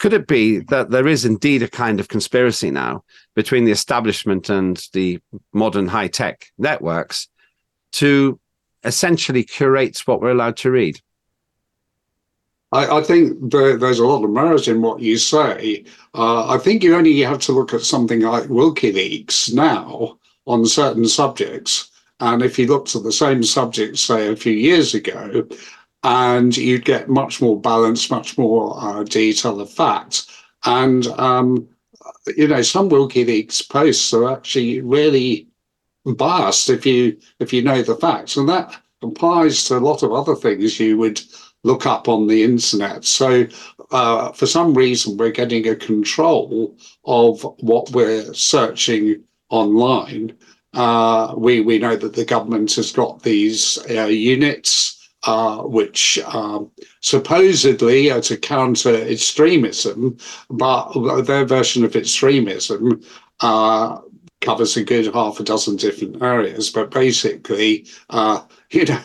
could 0.01 0.13
it 0.13 0.25
be 0.25 0.57
that 0.57 0.89
there 0.89 1.07
is 1.07 1.25
indeed 1.25 1.61
a 1.61 1.67
kind 1.67 1.99
of 1.99 2.07
conspiracy 2.07 2.71
now 2.71 3.03
between 3.35 3.65
the 3.65 3.71
establishment 3.71 4.49
and 4.49 4.83
the 4.93 5.19
modern 5.53 5.87
high 5.87 6.07
tech 6.07 6.47
networks 6.57 7.27
to 7.91 8.39
essentially 8.83 9.43
curate 9.43 10.01
what 10.05 10.19
we're 10.19 10.31
allowed 10.31 10.57
to 10.57 10.71
read? 10.71 10.99
I, 12.71 12.97
I 12.97 13.03
think 13.03 13.51
there, 13.51 13.77
there's 13.77 13.99
a 13.99 14.07
lot 14.07 14.23
of 14.23 14.31
merit 14.31 14.67
in 14.67 14.81
what 14.81 15.01
you 15.01 15.19
say. 15.19 15.85
Uh, 16.15 16.49
I 16.49 16.57
think 16.57 16.81
you 16.81 16.95
only 16.95 17.19
have 17.19 17.39
to 17.41 17.51
look 17.51 17.71
at 17.71 17.81
something 17.81 18.21
like 18.21 18.45
WikiLeaks 18.45 19.53
now 19.53 20.17
on 20.47 20.65
certain 20.65 21.07
subjects. 21.07 21.91
And 22.19 22.41
if 22.41 22.57
you 22.57 22.65
looked 22.65 22.95
at 22.95 23.03
the 23.03 23.11
same 23.11 23.43
subject, 23.43 23.99
say, 23.99 24.29
a 24.29 24.35
few 24.35 24.53
years 24.53 24.95
ago, 24.95 25.47
and 26.03 26.55
you'd 26.57 26.85
get 26.85 27.09
much 27.09 27.41
more 27.41 27.59
balance, 27.59 28.09
much 28.09 28.37
more 28.37 28.75
uh, 28.81 29.03
detail 29.03 29.59
of 29.61 29.71
facts. 29.71 30.27
And 30.65 31.07
um, 31.07 31.67
you 32.35 32.47
know, 32.47 32.61
some 32.61 32.89
WikiLeaks 32.89 33.69
posts 33.69 34.13
are 34.13 34.31
actually 34.31 34.81
really 34.81 35.47
biased 36.05 36.69
if 36.69 36.85
you 36.85 37.17
if 37.39 37.53
you 37.53 37.61
know 37.61 37.81
the 37.81 37.95
facts, 37.95 38.37
and 38.37 38.49
that 38.49 38.75
applies 39.01 39.63
to 39.65 39.77
a 39.77 39.79
lot 39.79 40.03
of 40.03 40.13
other 40.13 40.35
things 40.35 40.79
you 40.79 40.97
would 40.97 41.21
look 41.63 41.85
up 41.85 42.07
on 42.07 42.27
the 42.27 42.43
internet. 42.43 43.05
So, 43.05 43.45
uh, 43.91 44.31
for 44.31 44.47
some 44.47 44.73
reason, 44.73 45.17
we're 45.17 45.31
getting 45.31 45.67
a 45.67 45.75
control 45.75 46.75
of 47.05 47.43
what 47.59 47.91
we're 47.91 48.33
searching 48.33 49.23
online. 49.49 50.35
Uh, 50.73 51.33
we 51.37 51.61
we 51.61 51.77
know 51.77 51.95
that 51.95 52.13
the 52.13 52.25
government 52.25 52.73
has 52.75 52.91
got 52.91 53.23
these 53.23 53.77
uh, 53.89 54.05
units 54.05 55.00
uh, 55.23 55.57
which 55.57 56.19
um, 56.25 56.71
supposedly 57.01 58.09
are 58.11 58.21
to 58.21 58.37
counter 58.37 58.95
extremism, 58.95 60.17
but 60.49 60.91
their 61.25 61.45
version 61.45 61.85
of 61.85 61.95
extremism 61.95 63.01
uh, 63.41 63.99
covers 64.41 64.75
a 64.75 64.83
good 64.83 65.13
half 65.13 65.39
a 65.39 65.43
dozen 65.43 65.75
different 65.75 66.21
areas. 66.21 66.69
But 66.69 66.91
basically, 66.91 67.85
uh, 68.09 68.41
you 68.71 68.85
know, 68.85 69.01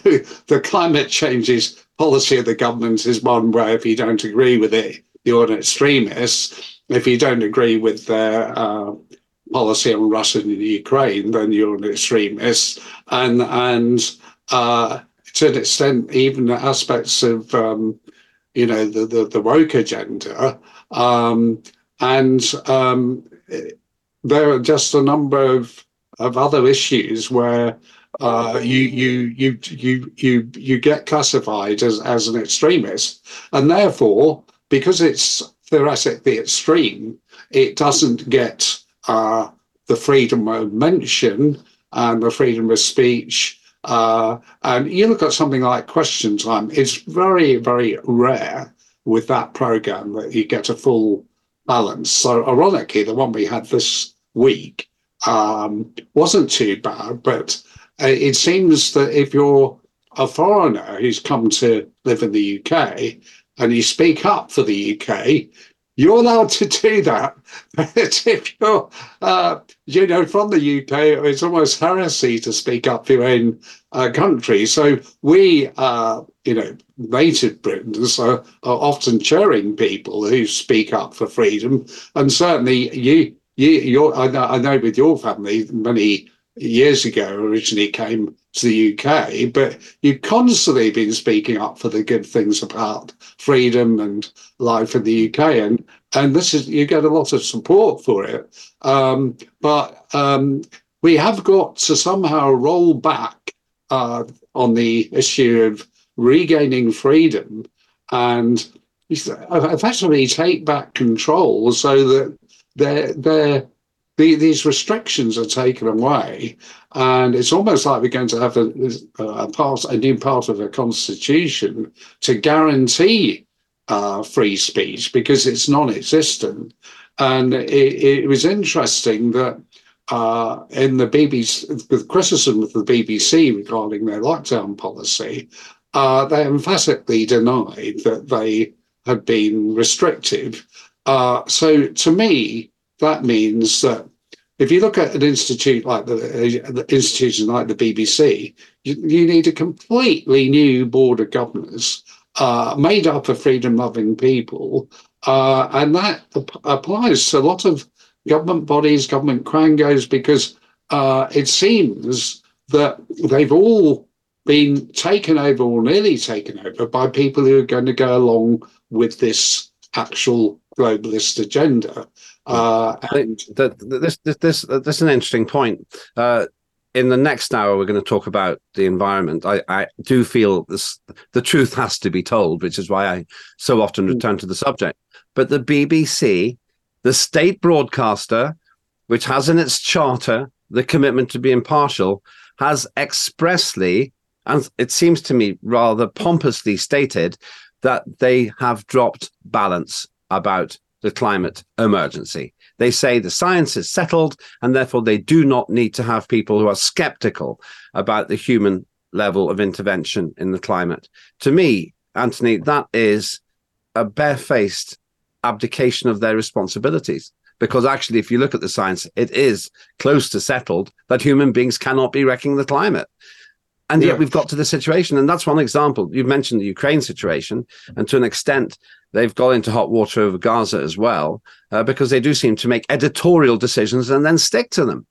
the 0.47 0.61
climate 0.63 1.09
changes 1.09 1.85
policy 1.99 2.39
of 2.39 2.45
the 2.45 2.55
government 2.55 3.07
is 3.07 3.23
one 3.23 3.51
where 3.53 3.71
if 3.71 3.87
you 3.87 3.97
don't 3.97 4.25
agree 4.25 4.59
with 4.59 4.75
it, 4.75 5.03
you're 5.25 5.45
an 5.45 5.59
extremist. 5.59 6.81
If 6.89 7.07
you 7.07 7.19
don't 7.19 7.43
agree 7.43 7.79
with 7.79 8.07
their 8.07 8.57
uh, 8.57 8.93
policy 9.53 9.93
on 9.93 10.09
Russia 10.09 10.41
and 10.41 10.51
Ukraine, 10.51 11.33
then 11.33 11.53
you're 11.53 11.77
an 11.77 11.85
extremist. 11.85 12.81
And 13.09 13.43
and 13.43 14.01
uh, 14.51 15.01
to 15.37 15.49
an 15.49 15.59
extent, 15.59 16.11
even 16.13 16.51
aspects 16.51 17.23
of 17.23 17.55
um, 17.55 18.01
you 18.55 18.67
know 18.67 18.87
the, 18.87 19.07
the, 19.07 19.27
the 19.27 19.41
woke 19.41 19.75
agenda, 19.75 20.59
um, 20.91 21.63
and 22.01 22.55
um, 22.67 23.23
there 24.25 24.51
are 24.51 24.59
just 24.59 24.95
a 24.95 25.03
number 25.03 25.43
of 25.43 25.85
of 26.19 26.39
other 26.39 26.67
issues 26.67 27.31
where 27.31 27.77
uh, 28.21 28.59
you 28.63 28.81
you 28.81 29.11
you 29.37 29.59
you 29.65 30.13
you 30.17 30.51
you 30.55 30.81
get 30.81 31.05
classified 31.05 31.83
as 31.83 32.01
as 32.01 32.29
an 32.29 32.41
extremist, 32.41 33.27
and 33.53 33.71
therefore 33.71 34.43
because 34.71 35.03
it's 35.03 35.43
theoretically 35.67 36.39
extreme, 36.39 37.19
it 37.51 37.77
doesn't 37.77 38.29
get 38.31 38.79
uh, 39.07 39.51
the 39.87 39.97
freedom 39.97 40.49
of 40.49 40.73
mention 40.73 41.63
and 41.93 42.23
the 42.23 42.31
freedom 42.31 42.71
of 42.71 42.79
speech 42.79 43.61
uh, 43.87 44.39
and 44.65 44.91
you 44.91 45.07
look 45.07 45.23
at 45.23 45.33
something 45.33 45.63
like 45.63 45.87
Question 45.87 46.37
Time, 46.37 46.71
it's 46.73 46.97
very, 46.97 47.57
very 47.57 47.99
rare 48.05 48.75
with 49.05 49.29
that 49.29 49.55
program 49.55 50.13
that 50.15 50.35
you 50.35 50.45
get 50.45 50.69
a 50.69 50.75
full 50.75 51.25
balance. 51.67 52.11
So, 52.11 52.45
ironically, 52.47 53.05
the 53.05 53.15
one 53.15 53.31
we 53.31 53.47
had 53.47 53.67
this 53.67 54.15
week 54.35 54.89
um, 55.25 55.95
wasn't 56.15 56.51
too 56.51 56.81
bad, 56.81 57.23
but 57.23 57.63
uh, 58.03 58.09
it 58.09 58.35
seems 58.35 58.93
that 58.95 59.17
if 59.19 59.33
you're 59.33 59.79
a 60.17 60.27
foreigner 60.27 60.99
who's 61.01 61.21
come 61.21 61.49
to 61.51 61.89
live 62.05 62.25
in 62.25 62.33
the 62.33 62.61
UK 62.61 63.19
and 63.59 63.73
you 63.73 63.83
speak 63.85 64.27
up 64.27 64.51
for 64.51 64.65
the 64.65 65.01
UK, 65.01 65.47
you're 65.97 66.19
allowed 66.19 66.51
to 66.51 66.67
do 66.67 67.03
that. 67.03 67.37
But 67.75 68.27
if 68.27 68.55
you're, 68.61 68.89
uh, 69.23 69.61
you 69.87 70.07
know, 70.07 70.25
from 70.27 70.51
the 70.51 70.81
UK, 70.81 71.25
it's 71.25 71.43
almost 71.43 71.81
heresy 71.81 72.39
to 72.41 72.53
speak 72.53 72.87
up 72.87 73.07
for 73.07 73.15
your 73.15 73.25
own 73.25 73.61
uh, 73.93 74.11
country. 74.13 74.67
So 74.67 74.99
we, 75.23 75.71
uh, 75.77 76.23
you 76.45 76.55
know, 76.55 76.77
native 76.99 77.63
Britons 77.63 78.19
are, 78.19 78.45
are 78.63 78.79
often 78.91 79.21
cheering 79.21 79.77
people 79.77 80.27
who 80.27 80.47
speak 80.47 80.93
up 80.93 81.15
for 81.15 81.27
freedom. 81.27 81.87
And 82.15 82.33
certainly 82.33 82.95
you, 82.97 83.35
you, 83.57 83.71
you're, 83.71 84.15
I 84.15 84.29
know, 84.29 84.45
I 84.45 84.59
know 84.59 84.79
with 84.79 84.99
your 84.99 85.19
family, 85.19 85.67
many 85.73 86.29
years 86.57 87.05
ago 87.05 87.35
originally 87.35 87.89
came 87.89 88.35
to 88.55 88.67
the 88.67 88.99
UK, 88.99 89.53
but 89.53 89.79
you've 90.03 90.23
constantly 90.23 90.91
been 90.91 91.13
speaking 91.13 91.59
up 91.59 91.79
for 91.79 91.89
the 91.89 92.03
good 92.03 92.25
things 92.25 92.63
about 92.63 93.13
freedom 93.39 94.01
and 94.01 94.33
life 94.59 94.95
in 94.95 95.03
the 95.03 95.29
UK, 95.29 95.57
and 95.57 95.85
and 96.15 96.35
this 96.35 96.55
is 96.55 96.69
you 96.69 96.87
get 96.87 97.05
a 97.05 97.09
lot 97.09 97.33
of 97.33 97.43
support 97.43 98.03
for 98.03 98.25
it. 98.25 98.71
Um, 98.83 99.37
but 99.61 100.07
um, 100.15 100.63
we 101.03 101.17
have 101.17 101.45
got 101.45 101.77
to 101.77 101.97
somehow 101.97 102.51
roll 102.51 102.95
back 102.95 103.55
uh, 103.91 104.25
on 104.55 104.75
the 104.75 105.09
issue 105.13 105.63
of 105.63 105.87
regaining 106.17 106.91
freedom 106.91 107.65
and 108.11 108.67
effectively 109.11 110.27
take 110.27 110.65
back 110.65 110.95
control 110.95 111.71
so 111.73 112.09
that 112.09 112.39
they're, 112.75 113.13
they're 113.15 113.67
the, 114.17 114.35
these 114.35 114.65
restrictions 114.65 115.37
are 115.37 115.45
taken 115.45 115.89
away, 115.89 116.57
and 116.95 117.35
it's 117.35 117.53
almost 117.53 117.85
like 117.85 118.01
we're 118.01 118.09
going 118.09 118.29
to 118.29 118.41
have 118.41 118.57
a, 118.57 118.73
a 119.19 119.49
part, 119.49 119.85
a 119.85 119.97
new 119.97 120.19
part 120.19 120.49
of 120.49 120.61
a 120.61 120.69
constitution 120.69 121.93
to 122.21 122.35
guarantee 122.35 123.47
uh, 123.89 124.23
free 124.23 124.57
speech 124.57 125.13
because 125.13 125.47
it's 125.47 125.69
non-existent. 125.69 126.75
And 127.19 127.55
it, 127.55 127.71
it 127.71 128.29
was 128.29 128.45
interesting 128.45 129.33
that 129.33 129.61
uh, 130.09 130.65
in 130.71 130.97
the 130.97 131.09
BBC, 131.09 131.89
the 131.89 132.05
criticism 132.05 132.63
of 132.63 132.73
the 132.73 132.85
BBC 132.85 133.57
regarding 133.57 134.05
their 134.05 134.21
lockdown 134.21 134.77
policy, 134.77 135.49
uh, 135.95 136.25
they 136.27 136.47
emphatically 136.47 137.27
denied 137.27 138.01
that 138.05 138.29
they 138.29 138.75
had 139.05 139.25
been 139.25 139.75
restrictive. 139.75 140.67
Uh, 141.07 141.43
so 141.47 141.89
to 141.89 142.13
me, 142.13 142.71
that 142.99 143.25
means 143.25 143.81
that 143.83 144.09
if 144.59 144.71
you 144.71 144.81
look 144.81 144.97
at 144.97 145.15
an 145.15 145.23
institute 145.23 145.85
like 145.85 146.07
the, 146.07 146.15
the 146.15 146.87
institution 146.89 147.47
like 147.47 147.69
the 147.69 147.75
BBC, 147.75 148.55
you, 148.85 148.95
you, 148.95 149.27
need 149.27 149.47
a 149.47 149.53
completely 149.53 150.49
new 150.49 150.87
board 150.87 151.21
of 151.21 151.31
governors 151.31 152.03
uh, 152.37 152.75
made 152.79 153.07
up 153.07 153.29
of 153.29 153.41
freedom-loving 153.41 154.17
people, 154.17 154.91
uh, 155.27 155.69
and 155.73 155.95
that 155.95 156.23
ap- 156.37 156.61
applies 156.65 157.29
to 157.31 157.39
a 157.39 157.41
lot 157.41 157.65
of 157.65 157.87
government 158.29 158.67
bodies, 158.67 159.07
government 159.07 159.45
quangos, 159.45 160.09
because 160.09 160.59
uh, 160.91 161.29
it 161.35 161.49
seems 161.49 162.43
that 162.69 162.99
they've 163.29 163.53
all 163.53 164.09
been 164.47 164.87
taken 164.93 165.39
over 165.39 165.63
or 165.65 165.83
nearly 165.83 166.17
taken 166.17 166.59
over 166.67 166.87
by 166.87 167.09
people 167.09 167.45
who 167.45 167.59
are 167.59 167.67
going 167.67 167.87
to 167.87 167.93
go 167.93 168.17
along 168.17 168.63
with 168.91 169.19
this 169.19 169.71
actual 169.97 170.61
globalist 170.79 171.41
agenda. 171.41 172.07
Uh, 172.47 172.97
and 173.13 173.41
the, 173.55 173.75
the, 173.79 173.99
this, 173.99 174.19
this, 174.19 174.37
this, 174.37 174.63
this 174.63 174.97
is 174.97 175.03
an 175.03 175.09
interesting 175.09 175.47
point. 175.47 175.87
Uh, 176.17 176.47
in 176.95 177.11
the 177.11 177.17
next 177.17 177.53
hour, 177.53 177.77
we're 177.77 177.85
going 177.85 178.03
to 178.03 178.09
talk 178.09 178.27
about 178.27 178.61
the 178.75 178.87
environment. 178.87 179.45
I, 179.45 179.63
I 179.69 179.87
do 180.03 180.25
feel 180.25 180.65
this, 180.65 180.99
the 181.33 181.43
truth 181.43 181.75
has 181.75 181.99
to 181.99 182.11
be 182.11 182.23
told, 182.23 182.63
which 182.63 182.79
is 182.79 182.89
why 182.89 183.07
I 183.07 183.27
so 183.59 183.83
often 183.83 184.07
return 184.07 184.39
to 184.39 184.47
the 184.47 184.55
subject. 184.55 184.99
But 185.35 185.51
the 185.51 185.61
BBC, 185.61 186.57
the 187.03 187.13
state 187.13 187.61
broadcaster, 187.61 188.57
which 189.09 189.27
has 189.27 189.51
in 189.51 189.59
its 189.59 189.79
charter 189.79 190.51
the 190.71 190.83
commitment 190.83 191.31
to 191.33 191.39
be 191.39 191.53
impartial, 191.53 192.23
has 192.59 192.87
expressly, 192.97 194.15
and 194.47 194.69
it 194.79 194.91
seems 194.91 195.21
to 195.23 195.35
me 195.35 195.59
rather 195.63 196.07
pompously 196.07 196.79
stated, 196.79 197.37
that 197.83 198.05
they 198.21 198.51
have 198.59 198.87
dropped 198.87 199.31
balance 199.45 200.07
about 200.31 200.79
the 201.03 201.11
climate 201.11 201.65
emergency. 201.79 202.55
They 202.79 202.91
say 202.91 203.19
the 203.19 203.31
science 203.31 203.77
is 203.77 203.91
settled, 203.91 204.37
and 204.63 204.75
therefore 204.75 205.03
they 205.03 205.19
do 205.19 205.45
not 205.45 205.71
need 205.71 205.95
to 205.95 206.03
have 206.03 206.29
people 206.29 206.59
who 206.59 206.69
are 206.69 206.77
skeptical 206.77 207.61
about 207.95 208.29
the 208.29 208.35
human 208.35 208.87
level 209.13 209.51
of 209.51 209.61
intervention 209.61 210.35
in 210.37 210.53
the 210.53 210.59
climate. 210.59 211.09
To 211.41 211.53
me, 211.53 211.95
Anthony, 212.15 212.59
that 212.59 212.87
is 212.93 213.41
a 213.95 214.05
barefaced 214.05 214.99
abdication 215.45 216.11
of 216.11 216.21
their 216.21 216.37
responsibilities. 216.37 217.33
Because 217.59 217.87
actually, 217.87 218.19
if 218.19 218.31
you 218.31 218.39
look 218.39 218.55
at 218.55 218.61
the 218.61 218.69
science, 218.69 219.07
it 219.17 219.31
is 219.31 219.71
close 219.99 220.29
to 220.31 220.41
settled 220.41 220.93
that 221.09 221.23
human 221.23 221.53
beings 221.53 221.79
cannot 221.79 222.13
be 222.13 222.25
wrecking 222.25 222.57
the 222.57 222.67
climate. 222.67 223.09
And 223.89 224.03
yet 224.03 224.19
we've 224.19 224.31
got 224.31 224.49
to 224.49 224.57
the 224.57 224.65
situation. 224.65 225.17
And 225.17 225.29
that's 225.29 225.47
one 225.47 225.61
example. 225.61 226.11
You've 226.13 226.27
mentioned 226.27 226.61
the 226.61 226.67
Ukraine 226.67 227.01
situation. 227.01 227.67
And 227.97 228.09
to 228.09 228.17
an 228.17 228.25
extent, 228.25 228.79
they've 229.13 229.35
got 229.35 229.51
into 229.51 229.71
hot 229.71 229.91
water 229.91 230.23
over 230.23 230.39
Gaza 230.39 230.83
as 230.83 230.99
well, 230.99 231.41
uh, 231.71 231.85
because 231.85 232.11
they 232.11 232.19
do 232.19 232.35
seem 232.35 232.57
to 232.57 232.69
make 232.69 232.85
editorial 232.89 233.57
decisions 233.57 234.11
and 234.11 234.25
then 234.27 234.39
stick 234.39 234.71
to 234.71 234.85
them. 234.85 235.07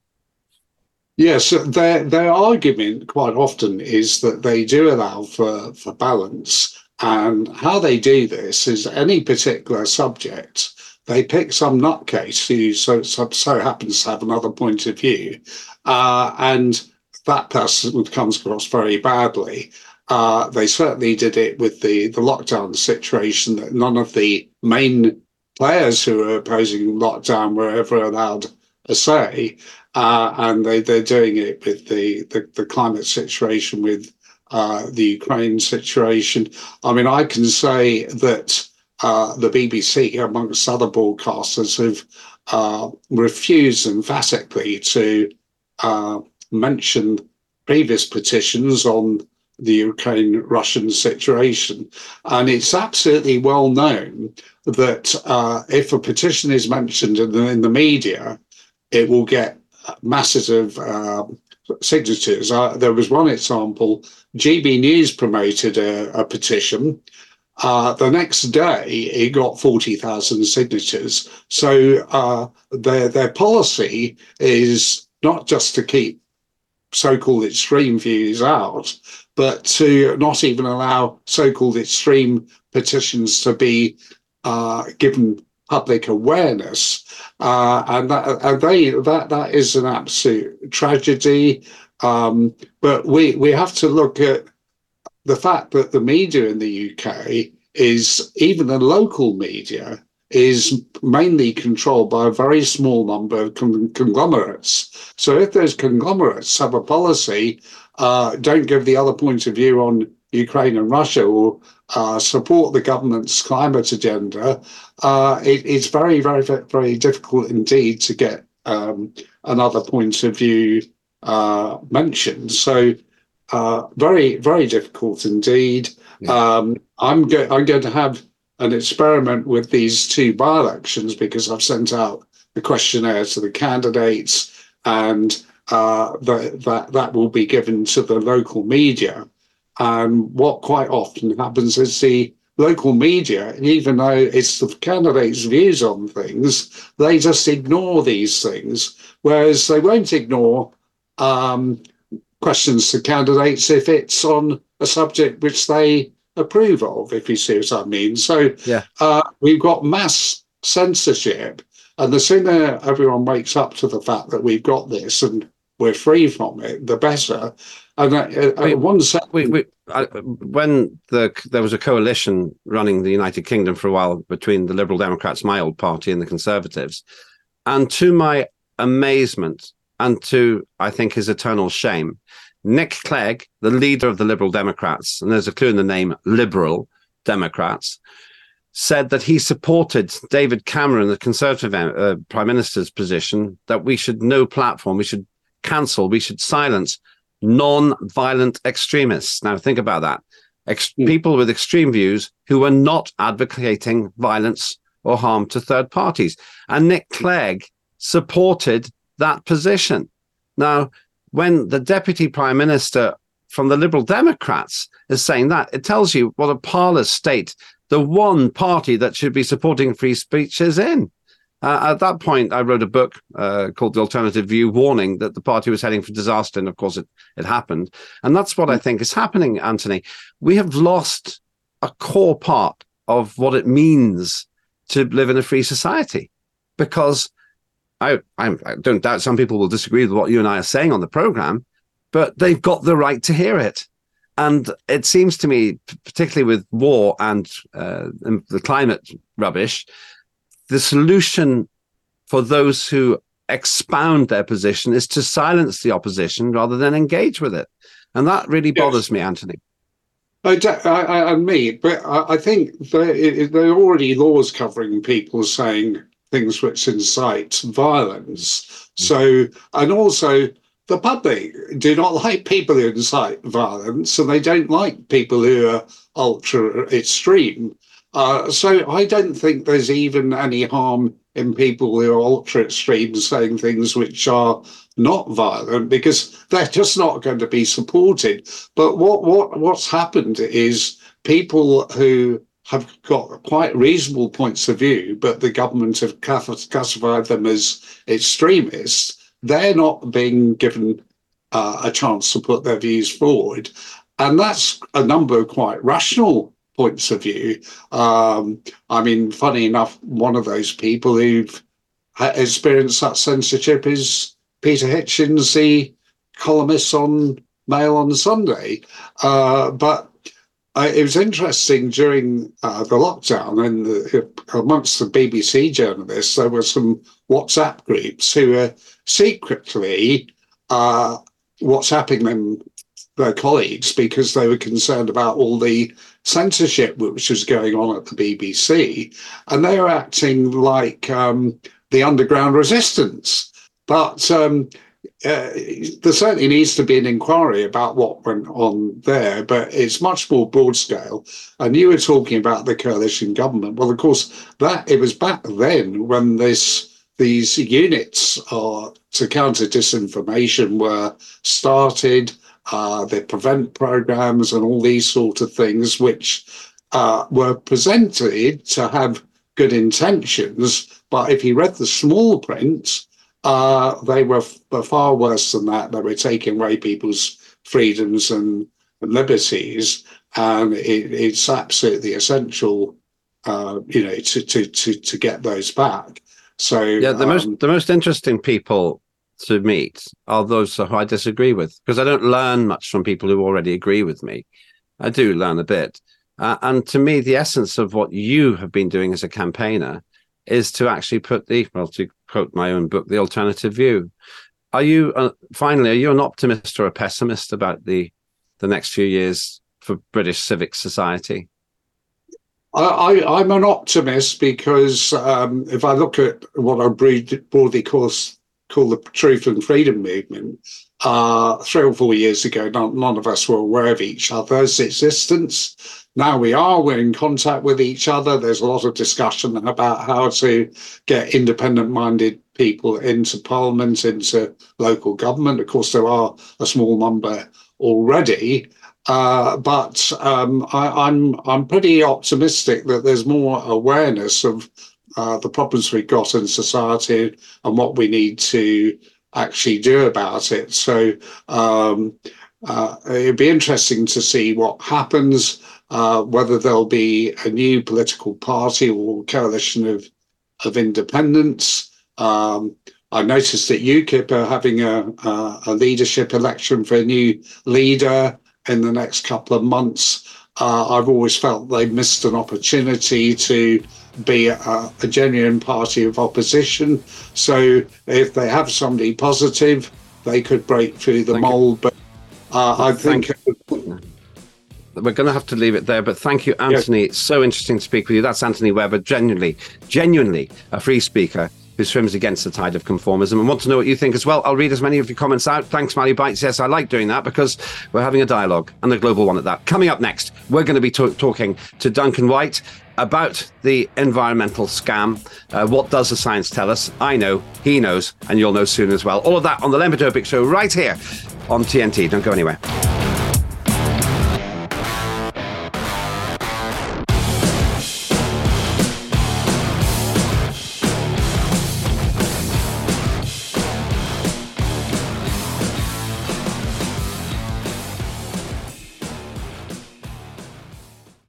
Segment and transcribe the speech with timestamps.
[1.17, 6.78] Yes, their their argument quite often is that they do allow for, for balance.
[7.01, 10.73] And how they do this is any particular subject,
[11.05, 15.39] they pick some nutcase who so, so, so happens to have another point of view.
[15.86, 16.86] Uh, and
[17.26, 19.71] that person comes across very badly.
[20.07, 25.21] Uh, they certainly did it with the, the lockdown situation that none of the main
[25.57, 28.45] players who were opposing lockdown were ever allowed
[28.88, 29.57] a say.
[29.95, 34.13] Uh, and they, they're doing it with the, the, the climate situation, with
[34.51, 36.49] uh, the Ukraine situation.
[36.84, 38.67] I mean, I can say that
[39.01, 42.05] uh, the BBC, amongst other broadcasters, have
[42.51, 45.30] uh, refused emphatically to
[46.52, 47.20] uh, mention
[47.66, 49.20] previous petitions on
[49.58, 51.89] the Ukraine Russian situation.
[52.26, 54.34] And it's absolutely well known
[54.66, 58.39] that uh, if a petition is mentioned in the, in the, media,
[58.91, 59.58] it will get
[60.02, 61.26] masses of uh,
[61.82, 62.52] signatures.
[62.52, 64.04] Uh, there was one example
[64.38, 67.00] GB News promoted a, a petition.
[67.64, 71.30] Uh, the next day, it got 40,000 signatures.
[71.50, 76.22] So uh, their, their policy is not just to keep
[76.91, 78.97] so-called extreme views out,
[79.36, 83.97] but to not even allow so-called extreme petitions to be
[84.43, 87.03] uh, given public awareness,
[87.39, 91.65] uh, and that and they that that is an absolute tragedy.
[92.01, 94.45] Um, but we we have to look at
[95.25, 101.53] the fact that the media in the UK is even the local media is mainly
[101.53, 105.13] controlled by a very small number of con- conglomerates.
[105.17, 107.61] So if those conglomerates have a policy,
[107.99, 111.59] uh, don't give the other point of view on Ukraine and Russia or
[111.95, 114.61] uh, support the government's climate agenda,
[115.03, 119.13] uh, it, it's very, very, very difficult indeed to get um,
[119.43, 120.82] another point of view
[121.23, 122.51] uh, mentioned.
[122.51, 122.95] So
[123.51, 125.89] uh, very, very difficult indeed.
[126.19, 126.32] Yeah.
[126.34, 128.23] Um, I'm, go- I'm going to have
[128.60, 133.51] an experiment with these two by elections because I've sent out the questionnaire to the
[133.51, 134.51] candidates
[134.86, 139.28] and uh, the, that, that will be given to the local media.
[139.80, 145.84] And what quite often happens is the local media, even though it's the candidates' views
[145.84, 150.72] on things, they just ignore these things, whereas they won't ignore
[151.18, 151.82] um,
[152.41, 157.57] questions to candidates if it's on a subject which they approve of, if you see
[157.57, 158.15] what I mean.
[158.15, 158.83] So yeah.
[158.99, 161.61] uh, we've got mass censorship,
[161.97, 165.93] and the sooner everyone wakes up to the fact that we've got this and we're
[165.93, 167.53] free from it, the better.
[167.97, 173.03] And uh, uh, one second, we, we, I, when the there was a coalition running
[173.03, 176.25] the United Kingdom for a while between the Liberal Democrats, my old party, and the
[176.25, 177.03] Conservatives,
[177.65, 178.47] and to my
[178.79, 182.19] amazement and to I think his eternal shame,
[182.66, 186.16] Nick Clegg, the leader of the Liberal Democrats, and there's a clue in the name
[186.26, 186.89] Liberal
[187.24, 187.99] Democrats,
[188.72, 194.22] said that he supported David Cameron, the Conservative uh, Prime Minister's position, that we should
[194.22, 195.26] no platform, we should
[195.63, 196.99] cancel, we should silence
[197.41, 199.43] non-violent extremists.
[199.43, 200.22] Now think about that.
[200.68, 201.05] Ex- mm.
[201.05, 206.36] People with extreme views who were not advocating violence or harm to third parties.
[206.68, 207.66] And Nick Clegg
[207.99, 208.89] supported
[209.20, 210.09] that position.
[210.57, 210.89] Now,
[211.36, 213.13] when the deputy prime minister
[213.49, 217.55] from the Liberal Democrats is saying that, it tells you what a parlous state
[217.89, 221.11] the one party that should be supporting free speech is in.
[221.61, 225.36] Uh, at that point, I wrote a book uh, called The Alternative View, warning that
[225.36, 226.59] the party was heading for disaster.
[226.59, 227.07] And of course, it,
[227.38, 227.93] it happened.
[228.23, 230.03] And that's what I think is happening, Anthony.
[230.39, 231.41] We have lost
[231.81, 234.47] a core part of what it means
[234.89, 236.31] to live in a free society
[236.77, 237.29] because
[238.02, 240.64] I, I, I don't doubt some people will disagree with what you and I are
[240.64, 241.66] saying on the program,
[242.12, 243.88] but they've got the right to hear it.
[244.38, 249.86] And it seems to me, particularly with war and, uh, and the climate rubbish,
[250.68, 251.70] the solution
[252.28, 257.54] for those who expound their position is to silence the opposition rather than engage with
[257.54, 257.70] it.
[258.14, 259.56] And that really bothers me, Anthony.
[260.43, 266.02] I, I, I, me, but I, think there, there are already laws covering people saying
[266.36, 268.89] things which incite violence.
[268.99, 269.05] Mm.
[269.07, 270.49] So, and also
[270.88, 275.69] the public do not like people who incite violence, and they don't like people who
[275.69, 277.75] are ultra extreme.
[278.13, 283.13] Uh, so I don't think there's even any harm in people who are ultra extreme
[283.15, 284.63] saying things which are
[284.95, 288.49] not violent because they're just not going to be supported.
[288.75, 295.16] But what what what's happened is people who have got quite reasonable points of view,
[295.20, 299.32] but the government have classified them as extremists.
[299.43, 301.01] They're not being given
[301.51, 303.70] uh, a chance to put their views forward,
[304.18, 307.61] and that's a number of quite rational points of view.
[307.91, 311.63] Um, I mean, funny enough, one of those people who've
[312.20, 315.93] experienced that censorship is Peter Hitchens, the
[316.36, 318.82] columnist on Mail on Sunday.
[319.22, 320.09] Uh, but
[320.76, 326.49] uh, it was interesting during uh, the lockdown and the, amongst the BBC journalists, there
[326.49, 328.73] were some WhatsApp groups who were
[329.05, 330.30] secretly
[330.69, 331.17] uh,
[331.61, 332.61] WhatsApping them
[333.17, 338.05] their colleagues because they were concerned about all the censorship which was going on at
[338.05, 339.15] the BBC,
[339.47, 341.57] and they were acting like um,
[341.91, 343.53] the underground resistance.
[343.88, 344.69] But um,
[345.26, 345.49] uh,
[346.01, 350.30] there certainly needs to be an inquiry about what went on there, but it's much
[350.30, 351.26] more broad scale.
[351.60, 353.76] And you were talking about the coalition government.
[353.76, 359.66] Well, of course, that it was back then when this these units uh, to counter
[359.66, 362.34] disinformation were started
[362.72, 366.45] uh, the prevent programs and all these sort of things, which
[366.91, 369.24] uh, were presented to have
[369.56, 371.01] good intentions.
[371.10, 373.06] But if you read the small print,
[373.46, 374.41] uh, they were,
[374.72, 375.91] were, far worse than that.
[375.91, 378.68] They were taking away people's freedoms and,
[379.02, 380.04] and liberties.
[380.36, 382.96] And it, it's absolutely essential,
[383.46, 386.22] uh, you know, to, to, to, to get those back.
[386.58, 389.02] So yeah, the um, most the most interesting people
[389.39, 393.30] to meet are those who I disagree with because I don't learn much from people
[393.30, 394.46] who already agree with me.
[395.00, 396.00] I do learn a bit.
[396.39, 400.04] Uh, and to me, the essence of what you have been doing as a campaigner
[400.46, 404.11] is to actually put the, well, to quote my own book, the alternative view.
[404.73, 408.11] Are you, uh, finally, are you an optimist or a pessimist about the,
[408.59, 411.47] the next few years for British civic society?
[412.73, 418.11] I, am an optimist because um, if I look at what I broadly call
[418.69, 420.59] called the Truth and Freedom Movement,
[421.05, 426.05] uh, three or four years ago, none, of us were aware of each other's existence.
[426.16, 428.38] Now we are, we're in contact with each other.
[428.38, 430.72] There's a lot of discussion about how to
[431.05, 435.59] get independent minded people into parliament, into local government.
[435.59, 437.49] Of course, there are a small number
[437.80, 438.70] already.
[439.07, 444.70] Uh, but um, I, I'm I'm pretty optimistic that there's more awareness of
[445.18, 448.97] uh, the problems we've got in society and what we need to
[449.36, 450.74] actually do about it.
[450.74, 451.13] So
[451.49, 452.18] um,
[452.66, 455.61] uh, it'd be interesting to see what happens,
[455.96, 460.06] uh, whether there'll be a new political party or coalition of
[460.66, 461.89] of independents.
[462.18, 462.76] Um,
[463.14, 468.38] I noticed that UKIP are having a, a, a, leadership election for a new leader
[468.68, 470.08] in the next couple of months.
[470.60, 473.82] Uh, I've always felt they missed an opportunity to
[474.26, 477.02] be a, a, genuine party of opposition.
[477.36, 479.91] So if they have somebody positive,
[480.26, 481.39] they could break through the.
[481.39, 481.80] You.
[481.82, 481.93] But
[482.52, 483.32] uh, I think.
[484.96, 487.02] We're going to have to leave it there, but thank you, Anthony.
[487.02, 487.10] Yes.
[487.10, 488.22] It's so interesting to speak with you.
[488.22, 493.34] That's Anthony Webber, genuinely, genuinely a free speaker who swims against the tide of conformism
[493.34, 494.41] and want to know what you think as well.
[494.46, 495.66] I'll read as many of your comments out.
[495.66, 496.41] Thanks, Smiley Bites.
[496.41, 497.58] Yes, I like doing that because
[497.91, 499.66] we're having a dialogue and a global one at that.
[499.66, 502.62] Coming up next, we're going to be t- talking to Duncan White
[502.98, 505.20] about the environmental scam.
[505.54, 506.91] Uh, what does the science tell us?
[507.02, 509.20] I know, he knows, and you'll know soon as well.
[509.20, 510.93] All of that on the Len Show right here
[511.50, 512.10] on TNT.
[512.10, 512.58] Don't go anywhere.